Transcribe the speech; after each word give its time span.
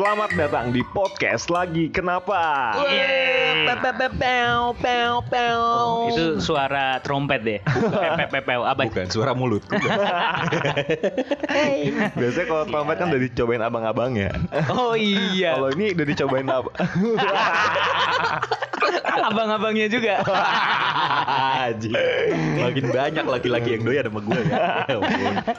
Selamat 0.00 0.32
datang 0.32 0.72
di 0.72 0.80
podcast 0.96 1.52
lagi. 1.52 1.92
Kenapa? 1.92 2.72
Oh, 2.72 2.88
itu 6.08 6.40
suara 6.40 7.04
trompet 7.04 7.44
deh. 7.44 7.60
Apa? 8.64 8.88
Bukan 8.88 9.12
suara 9.12 9.36
mulut. 9.36 9.60
Biasanya 12.16 12.46
kalau 12.48 12.64
trompet 12.64 12.96
kan 12.96 13.12
udah 13.12 13.22
dicobain 13.28 13.60
abang-abang 13.60 14.16
ya. 14.16 14.32
Oh 14.72 14.96
iya. 14.96 15.60
Kalau 15.60 15.68
ini 15.76 15.92
udah 15.92 16.06
dicobain 16.08 16.48
apa? 16.48 16.72
Abang-abangnya 19.30 19.86
juga. 19.86 20.14
Makin 22.60 22.84
banyak 22.90 23.24
laki-laki 23.24 23.76
yang 23.76 23.82
doyan 23.84 24.04
sama 24.06 24.20
gue 24.20 24.40
ya. 24.42 24.54
Ya 24.86 24.96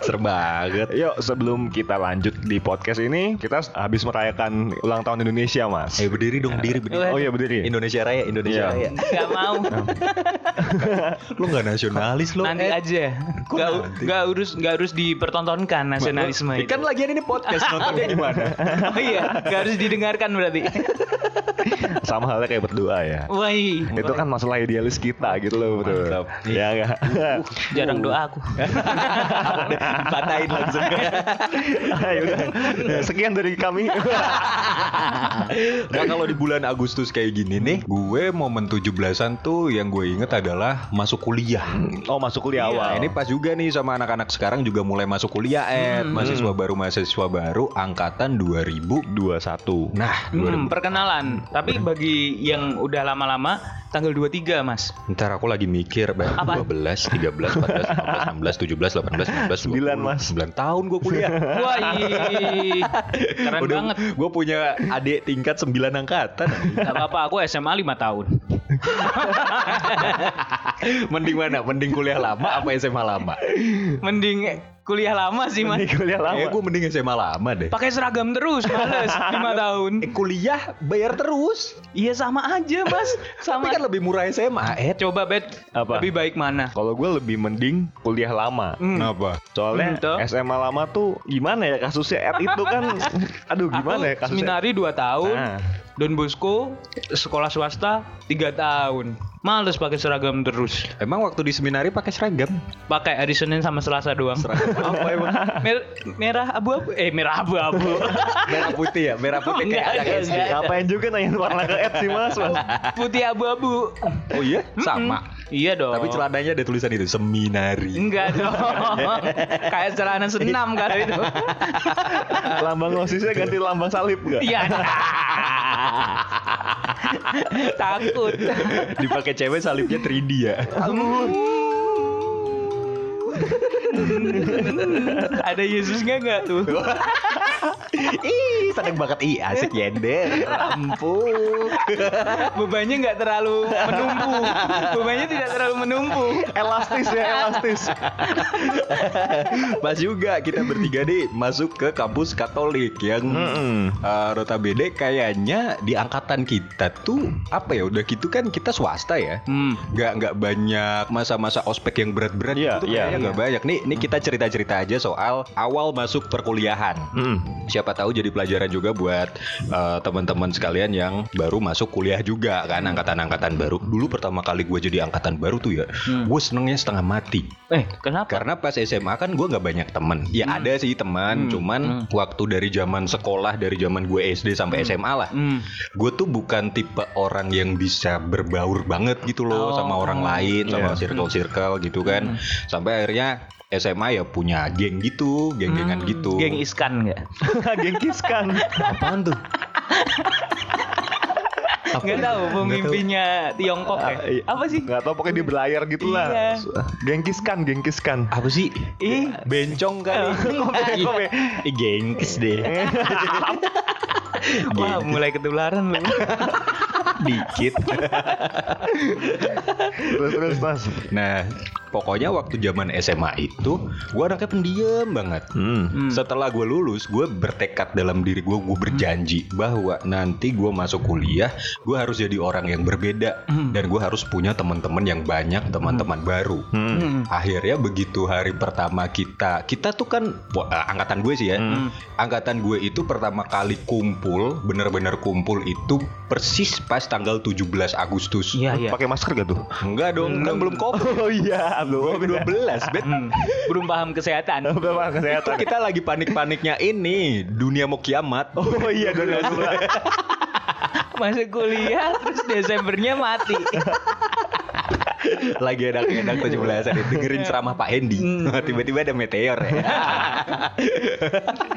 Serem 0.02 0.22
banget. 0.22 0.88
Yuk 0.94 1.16
sebelum 1.20 1.60
kita 1.70 1.96
lanjut 1.96 2.36
di 2.42 2.58
podcast 2.58 3.00
ini, 3.00 3.36
kita 3.36 3.64
habis 3.74 4.02
merayakan 4.04 4.74
ulang 4.82 5.02
tahun 5.02 5.24
Indonesia, 5.24 5.66
Mas. 5.68 5.98
Ayo 5.98 6.10
berdiri 6.10 6.38
dong, 6.40 6.58
berdiri, 6.58 6.80
berdiri. 6.80 7.10
Oh 7.10 7.18
iya 7.18 7.30
berdiri. 7.30 7.58
Indonesia 7.64 8.02
Raya, 8.02 8.24
Indonesia 8.24 8.64
Iya. 8.64 8.70
Raya. 8.70 8.90
Gak 9.12 9.28
mau. 9.30 9.54
Lu 11.40 11.46
gak 11.48 11.64
nasionalis 11.66 12.34
lu. 12.34 12.44
Nanti 12.44 12.64
Eh, 12.64 12.72
aja. 12.72 13.06
Kok 13.48 13.58
Gak, 13.58 13.70
nanti? 13.72 14.04
gak 14.06 14.20
harus 14.28 14.50
gak 14.54 14.74
harus 14.78 14.92
dipertontonkan 14.92 15.84
nasionalisme 15.88 16.52
Eh, 16.54 16.64
itu. 16.64 16.70
Kan 16.70 16.82
lagian 16.82 17.10
ini 17.10 17.22
podcast 17.22 17.66
nontonnya 17.68 18.06
gimana? 18.08 18.44
Oh 18.88 19.00
iya, 19.00 19.42
gak 19.42 19.60
harus 19.66 19.76
didengarkan 19.76 20.30
berarti. 20.32 20.62
Sama 22.04 22.26
halnya 22.28 22.48
kayak 22.48 22.64
berdoa 22.64 23.00
ya. 23.02 23.11
Wah, 23.28 23.52
Itu 23.92 24.14
kan 24.14 24.28
masalah 24.28 24.60
idealis 24.60 24.98
kita 24.98 25.38
gitu 25.40 25.56
loh, 25.56 25.72
betul. 25.82 26.08
Mantap. 26.08 26.26
Ya 26.48 26.68
enggak? 26.74 26.98
jarang 27.74 28.00
doa 28.00 28.28
aku. 28.28 28.40
Patahin 30.14 30.50
langsung. 30.50 30.84
Ayo. 32.08 32.24
Sekian 33.02 33.34
dari 33.34 33.54
kami. 33.56 33.88
Nah 35.92 36.04
kalau 36.08 36.26
di 36.26 36.36
bulan 36.36 36.64
Agustus 36.64 37.10
kayak 37.10 37.36
gini 37.36 37.58
nih, 37.60 37.78
gue 37.84 38.24
momen 38.32 38.68
17-an 38.68 39.42
tuh 39.42 39.70
yang 39.70 39.92
gue 39.92 40.08
inget 40.08 40.32
adalah 40.32 40.88
masuk 40.92 41.22
kuliah. 41.24 41.66
Oh, 42.08 42.18
masuk 42.18 42.50
kuliah 42.50 42.70
awal. 42.70 42.98
ini 42.98 43.08
pas 43.08 43.28
juga 43.28 43.54
nih 43.54 43.72
sama 43.72 43.96
anak-anak 43.96 44.32
sekarang 44.32 44.64
juga 44.64 44.82
mulai 44.82 45.06
masuk 45.06 45.32
kuliah, 45.32 45.68
Ed. 45.68 46.08
Mahasiswa 46.08 46.52
baru 46.52 46.74
mahasiswa 46.76 47.26
baru 47.28 47.72
angkatan 47.74 48.38
2000. 48.38 49.04
21. 49.14 49.94
Nah, 49.96 50.16
Hmm, 50.32 50.68
perkenalan. 50.68 51.44
Tapi 51.50 51.78
bagi 51.78 52.38
yang 52.40 52.78
udah 52.78 53.01
lama-lama 53.04 53.60
tanggal 53.92 54.16
23, 54.16 54.64
Mas. 54.64 54.96
Ntar 55.12 55.36
aku 55.36 55.52
lagi 55.52 55.68
mikir, 55.68 56.16
Bang. 56.16 56.32
Apa? 56.40 56.64
12, 56.64 57.12
13, 57.12 57.36
14, 57.36 58.40
15, 58.40 58.40
16, 58.40 58.64
17, 58.64 59.04
18, 59.04 59.52
19, 59.52 59.52
20. 59.52 59.68
Sembilan, 59.68 59.98
Mas. 60.00 60.32
9 60.32 60.56
tahun 60.56 60.84
gue 60.88 61.00
kuliah. 61.04 61.28
Wah, 61.60 61.76
keren 63.36 63.62
Udah, 63.62 63.76
banget. 63.84 63.96
Gue 64.16 64.30
punya 64.32 64.80
adik 64.80 65.28
tingkat 65.28 65.60
9 65.60 65.76
angkatan. 65.92 66.48
Gak 66.80 66.96
apa-apa, 66.96 67.28
aku 67.28 67.44
SMA 67.44 67.84
5 67.84 67.92
tahun. 68.00 68.32
Mending 71.14 71.38
mana? 71.38 71.62
Mending 71.62 71.92
kuliah 71.92 72.18
lama 72.18 72.64
apa 72.64 72.72
SMA 72.80 73.04
lama? 73.04 73.36
Mending 74.02 74.64
kuliah 74.92 75.16
lama 75.16 75.48
sih, 75.48 75.64
Mas. 75.64 75.80
Ini 75.80 75.88
kuliah 75.90 76.20
lama. 76.20 76.36
Kayak 76.36 76.52
gue 76.52 76.62
mending 76.62 76.84
SMA 76.92 77.16
lama 77.16 77.50
deh. 77.56 77.70
Pakai 77.72 77.88
seragam 77.88 78.36
terus, 78.36 78.68
males. 78.68 79.08
5 79.34 79.40
tahun. 79.56 79.92
Eh, 80.04 80.12
kuliah 80.12 80.60
bayar 80.84 81.16
terus. 81.16 81.80
Iya 81.92 82.12
sama 82.12 82.44
aja, 82.52 82.84
Mas. 82.84 83.10
Tapi 83.48 83.64
Sama. 83.64 83.72
kan 83.72 83.82
lebih 83.82 84.04
murah 84.04 84.28
SMA, 84.28 84.76
Ed. 84.76 85.00
Coba 85.00 85.24
bet 85.24 85.48
Apa? 85.72 85.98
lebih 85.98 86.12
baik 86.12 86.34
mana? 86.36 86.68
Kalau 86.72 86.92
gue 86.92 87.10
lebih 87.16 87.40
mending 87.40 87.88
kuliah 88.02 88.30
lama. 88.30 88.76
Hmm. 88.76 89.00
Kenapa? 89.00 89.40
Soalnya 89.52 89.88
Hmm, 89.88 89.98
toh. 89.98 90.18
SMA 90.22 90.58
lama 90.58 90.84
tuh 90.86 91.16
gimana 91.24 91.64
ya 91.66 91.78
kasusnya 91.80 92.20
Ed 92.30 92.44
itu 92.44 92.64
kan 92.64 92.84
aduh 93.52 93.68
gimana 93.68 94.04
ya 94.04 94.16
Aku 94.16 94.22
kasusnya 94.28 94.36
seminari 94.44 94.70
2 94.72 94.92
tahun. 94.94 95.34
Nah. 95.34 95.58
Don 95.96 96.16
Bosco 96.16 96.72
sekolah 97.10 97.48
swasta 97.48 98.02
3 98.26 98.56
tahun. 98.56 99.14
Males 99.42 99.74
pakai 99.74 99.98
seragam 99.98 100.46
terus. 100.46 100.86
Emang 101.02 101.26
waktu 101.26 101.42
di 101.42 101.50
seminari 101.50 101.90
pakai 101.90 102.14
seragam? 102.14 102.48
Pakai 102.86 103.18
hari 103.18 103.34
Senin 103.34 103.60
sama 103.60 103.82
Selasa 103.82 104.14
doang. 104.14 104.38
Apa 104.38 105.08
emang? 105.10 105.34
Mer- 105.66 105.86
merah 106.16 106.54
abu-abu 106.54 106.94
eh 106.94 107.10
merah 107.10 107.42
abu-abu. 107.42 107.82
Merah 108.52 108.70
putih 108.76 109.04
ya, 109.10 109.16
merah 109.16 109.40
putih 109.40 109.64
Enggak, 109.66 109.82
kayak 109.82 109.96
anak 109.96 110.06
enggak, 110.06 110.22
SD. 110.22 110.30
enggak. 110.30 110.48
Ngapain 110.52 110.86
juga 110.86 111.06
nanyain 111.10 111.36
warna 111.40 111.64
ke 111.66 111.76
Ed 111.80 111.94
sih 111.98 112.10
mas, 112.12 112.36
mas. 112.36 112.54
Putih 113.00 113.22
abu-abu. 113.24 113.96
Oh 114.36 114.44
iya, 114.44 114.62
sama. 114.78 115.24
Iya 115.50 115.74
dong. 115.74 115.96
Tapi 115.96 116.08
celananya 116.12 116.52
ada 116.54 116.64
tulisan 116.64 116.92
itu 116.92 117.08
seminari. 117.08 117.96
Enggak 117.98 118.36
dong. 118.36 118.54
Kayak 119.72 119.92
celana 119.98 120.28
senam 120.28 120.76
kan 120.76 120.90
itu. 120.94 121.22
Lambang 122.62 122.94
osisnya 123.00 123.32
ganti 123.34 123.58
lambang 123.58 123.90
salib 123.90 124.20
gak? 124.22 124.44
Iya. 124.44 124.68
Takut. 127.80 128.34
Dipakai 129.00 129.34
cewek 129.34 129.62
salibnya 129.64 130.00
3D 130.02 130.32
ya. 130.46 130.56
Ada 135.50 135.64
Yesusnya 135.64 136.16
nggak 136.22 136.42
tuh? 136.48 136.64
Ih, 138.26 138.74
seneng 138.74 138.98
banget. 138.98 139.20
Ih, 139.22 139.38
asik 139.44 139.72
yender. 139.76 140.48
Ampun. 140.50 141.70
Bebannya 142.60 142.96
nggak 143.06 143.18
terlalu 143.22 143.70
menumpuk. 143.70 144.46
Bebannya 144.98 145.26
tidak 145.30 145.50
terlalu 145.54 145.76
menumpuk. 145.86 146.34
Elastis 146.56 147.08
ya, 147.14 147.24
elastis. 147.30 147.82
Pas 149.84 149.98
juga 150.00 150.42
kita 150.42 150.66
bertiga 150.66 151.06
nih 151.06 151.30
masuk 151.36 151.76
ke 151.78 151.94
kampus 151.94 152.34
Katolik 152.34 152.98
yang 153.04 153.28
Mm-mm. 153.28 153.94
uh, 154.02 154.32
notabene 154.34 154.90
kayaknya 154.96 155.78
di 155.86 155.94
angkatan 155.94 156.48
kita 156.48 156.90
tuh 157.06 157.30
apa 157.54 157.76
ya 157.78 157.86
udah 157.86 158.02
gitu 158.08 158.32
kan 158.32 158.50
kita 158.50 158.72
swasta 158.74 159.20
ya. 159.20 159.38
Hmm. 159.46 159.76
nggak 159.94 160.12
nggak 160.22 160.34
banyak 160.38 161.06
masa-masa 161.14 161.62
ospek 161.68 162.02
yang 162.02 162.14
berat-berat 162.16 162.56
Iya, 162.58 162.74
itu 162.78 162.86
iya, 162.94 163.04
kayaknya 163.22 163.30
nggak 163.30 163.38
banyak 163.38 163.64
nih 163.64 163.80
nih 163.86 163.98
kita 164.00 164.18
cerita-cerita 164.20 164.74
aja 164.80 164.98
soal 164.98 165.36
awal 165.54 165.92
masuk 165.92 166.26
perkuliahan 166.28 166.98
Mm. 167.12 167.68
siapa 167.68 167.94
tahu 167.94 168.12
jadi 168.12 168.30
pelajaran 168.30 168.68
juga 168.68 168.92
buat 168.92 169.30
uh, 169.70 170.02
teman-teman 170.02 170.50
sekalian 170.50 170.92
yang 170.92 171.14
baru 171.32 171.60
masuk 171.60 171.92
kuliah 171.92 172.20
juga 172.20 172.66
kan 172.66 172.84
angkatan-angkatan 172.84 173.56
baru 173.56 173.78
dulu 173.80 174.10
pertama 174.10 174.42
kali 174.42 174.64
gue 174.64 174.80
jadi 174.82 175.06
angkatan 175.06 175.38
baru 175.38 175.58
tuh 175.58 175.74
ya 175.74 175.86
Hmm. 176.02 176.26
gue 176.26 176.40
senengnya 176.40 176.74
setengah 176.74 177.04
mati 177.04 177.46
Eh, 177.70 177.86
kenapa? 178.00 178.28
karena 178.32 178.54
pas 178.56 178.74
SMA 178.74 179.14
kan 179.16 179.32
gue 179.32 179.46
nggak 179.46 179.62
banyak 179.62 179.88
temen 179.90 180.26
ya 180.30 180.48
ada 180.50 180.74
sih 180.76 180.94
teman 180.94 181.48
Hmm. 181.48 181.52
cuman 181.52 181.82
Hmm. 181.82 182.04
waktu 182.10 182.44
dari 182.50 182.70
zaman 182.70 183.06
sekolah 183.06 183.56
dari 183.56 183.76
zaman 183.76 184.04
gue 184.04 184.22
SD 184.26 184.54
sampai 184.54 184.82
SMA 184.82 185.14
lah 185.16 185.30
Hmm. 185.30 185.60
gue 185.94 186.10
tuh 186.12 186.26
bukan 186.26 186.72
tipe 186.72 187.04
orang 187.14 187.52
yang 187.52 187.76
bisa 187.76 188.18
berbaur 188.18 188.84
banget 188.84 189.20
gitu 189.24 189.44
loh 189.44 189.72
Oh. 189.72 189.78
sama 189.78 189.96
orang 189.96 190.20
lain 190.20 190.68
sama 190.68 190.94
Iya. 190.94 191.00
circle-circle 191.00 191.52
gitu 191.82 192.02
kan 192.02 192.36
sampai 192.66 193.06
akhirnya 193.12 193.30
SMA 193.70 194.08
ya 194.14 194.24
punya 194.24 194.68
geng 194.70 195.00
gitu 195.00 195.52
geng-gengan 195.56 196.00
Hmm. 196.00 196.08
gitu 196.08 196.36
Geng 196.36 196.56
iskan 196.56 197.04
nggak? 197.04 197.20
Gengkiskan. 197.84 198.56
apaan 198.80 199.28
tuh 199.28 199.36
Nggak 201.92 202.24
tahu 202.24 202.42
pemimpinnya 202.56 203.52
Tiongkok 203.60 204.00
ya. 204.00 204.08
Ah, 204.08 204.24
iya. 204.24 204.44
Apa 204.48 204.64
sih? 204.72 204.80
Gak 204.80 205.04
tau 205.04 205.12
pokoknya 205.12 205.36
di 205.36 205.46
belayar 205.46 205.84
gitu 205.86 206.08
lah. 206.08 206.32
Iya. 206.32 206.56
Gengkiskan, 207.04 207.68
gengkiskan. 207.68 208.32
apa 208.32 208.48
sih 208.48 208.72
Ih, 208.98 209.28
bencong 209.44 210.00
kali 210.00 211.04
gengkes 211.76 212.40
deh 212.40 212.64
wah 214.74 215.04
mulai 215.04 215.36
ketularan 215.36 215.92
lu. 215.92 216.00
Dikit 217.24 217.74
Terus 219.92 220.32
terus 220.34 220.58
mas. 220.60 220.82
nah 221.10 221.44
pokoknya 221.92 222.32
waktu 222.32 222.56
zaman 222.58 222.88
SMA 222.98 223.36
itu 223.42 223.78
gue 224.12 224.24
anaknya 224.24 224.48
pendiam 224.48 225.08
banget 225.12 225.44
Hmm. 225.52 225.92
Hmm. 225.92 226.10
Setelah 226.10 226.48
gue 226.48 226.64
lulus, 226.64 227.04
gue 227.06 227.28
bertekad 227.28 227.92
dalam 227.92 228.24
diri 228.24 228.40
gue, 228.40 228.56
gue 228.56 228.78
berjanji 228.80 229.52
bahwa 229.52 230.00
nanti 230.04 230.52
gue 230.52 230.72
masuk 230.72 231.04
kuliah, 231.04 231.52
gue 231.84 231.98
harus 231.98 232.16
jadi 232.18 232.40
orang 232.40 232.72
yang 232.72 232.82
berbeda 232.82 233.44
Hmm. 233.52 233.76
dan 233.76 233.92
gue 233.92 234.00
harus 234.00 234.24
punya 234.24 234.56
teman-teman 234.56 235.04
yang 235.04 235.22
banyak, 235.22 235.68
teman-teman 235.70 236.24
baru. 236.24 236.64
Hmm. 236.72 236.96
Hmm. 236.98 237.22
Akhirnya 237.28 237.76
begitu 237.76 238.24
hari 238.24 238.56
pertama 238.56 239.12
kita, 239.12 239.68
kita 239.68 239.92
tuh 239.92 240.08
kan 240.08 240.24
eh, 240.32 240.86
angkatan 240.88 241.20
gue 241.20 241.34
sih 241.36 241.52
ya, 241.52 241.60
Hmm. 241.60 241.92
angkatan 242.16 242.64
gue 242.64 242.80
itu 242.80 243.04
pertama 243.04 243.44
kali 243.44 243.76
kumpul, 243.84 244.64
bener-bener 244.64 245.20
kumpul 245.20 245.60
itu 245.66 246.00
persis 246.32 246.80
pas 246.80 247.04
tanggal 247.12 247.44
17 247.44 247.68
Agustus. 248.00 248.56
Iya, 248.56 248.80
iya. 248.80 248.90
Pakai 248.96 249.12
masker 249.12 249.36
gak 249.36 249.52
tuh? 249.52 249.60
Enggak 249.84 250.16
dong, 250.16 250.48
kan 250.48 250.56
belum 250.56 250.80
covid. 250.80 251.04
Oh 251.22 251.28
iya, 251.28 251.84
belum. 251.84 252.24
12, 252.24 252.96
bet. 252.96 253.04
Hmm. 253.04 253.28
Belum 253.68 253.84
paham 253.84 254.16
kesehatan. 254.16 254.72
Berapa 254.80 255.12
Itu 255.12 255.16
kesehatan? 255.20 255.56
kita 255.60 255.78
lagi 255.84 256.00
panik-paniknya 256.00 256.80
ini 256.80 257.44
dunia 257.44 257.84
mau 257.84 258.00
kiamat. 258.00 258.56
Oh 258.62 258.90
iya, 258.90 259.12
dua 259.12 259.44
Masuk 261.20 261.54
kuliah 261.54 262.18
terus 262.24 262.42
Desembernya 262.48 263.14
mati. 263.20 263.54
Lagi 265.62 265.84
enak-enak 265.94 266.36
17-an 266.42 266.94
ya, 266.98 267.06
dengerin 267.10 267.44
ceramah 267.46 267.74
Pak 267.78 267.88
Hendy. 267.90 268.20
Tiba-tiba 268.68 269.06
ada 269.06 269.14
meteor 269.14 269.60
ya. 269.62 269.84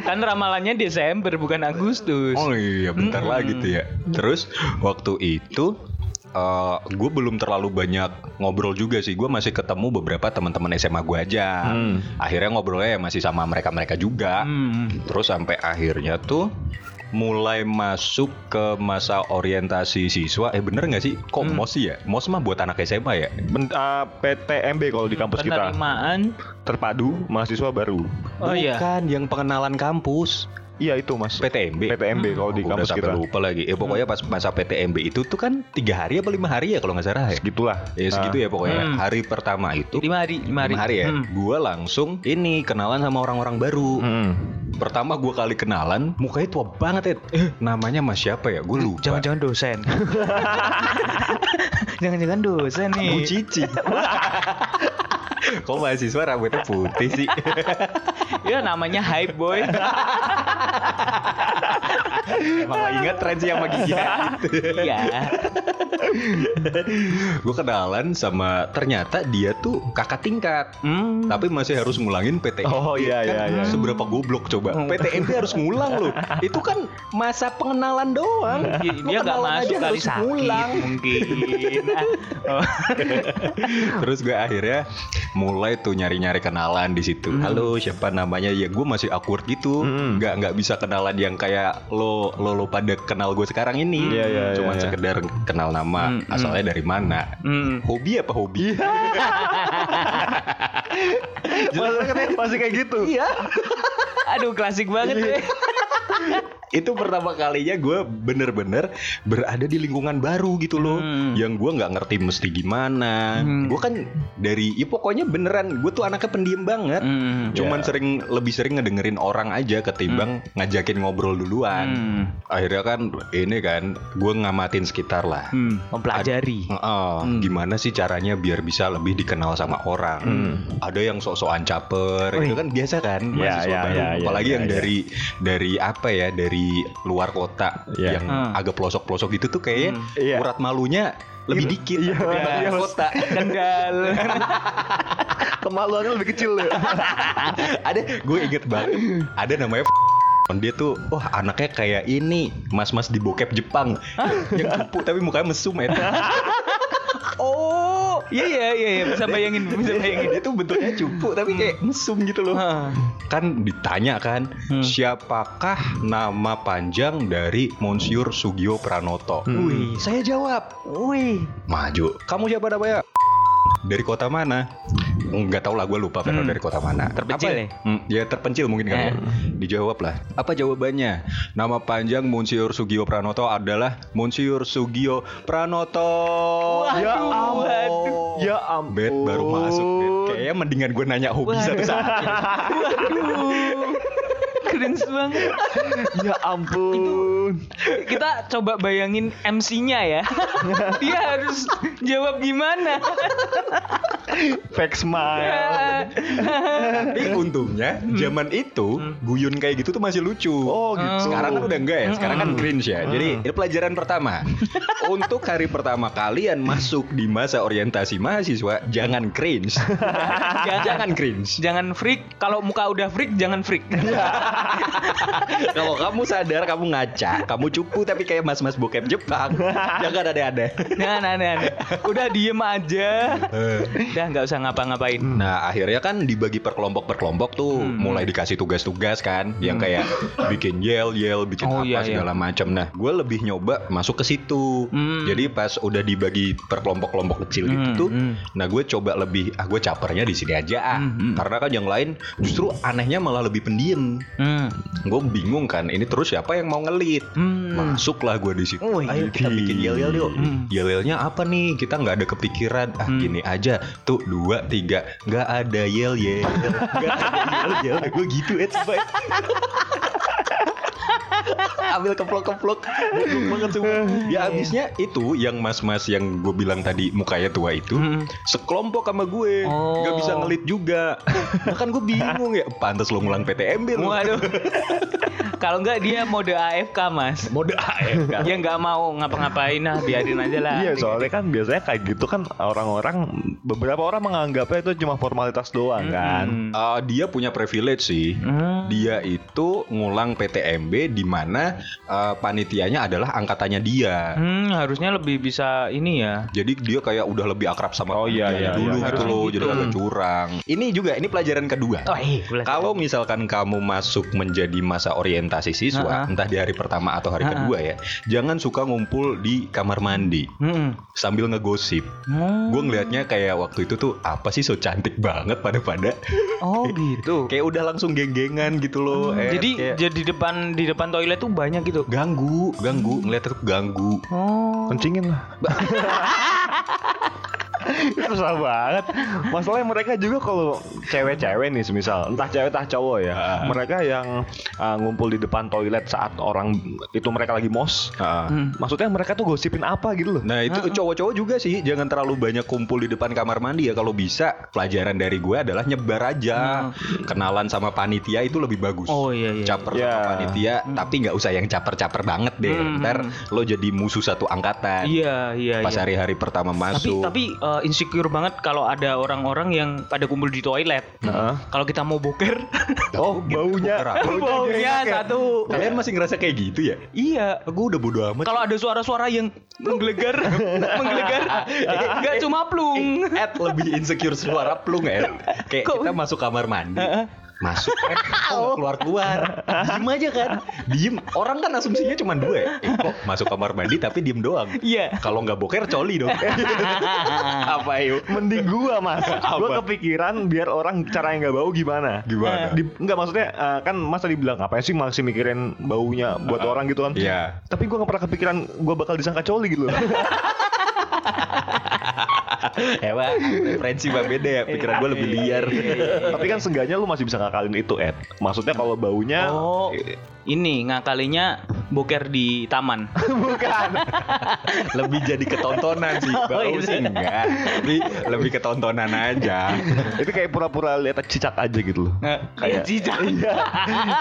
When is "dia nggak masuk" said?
79.10-79.78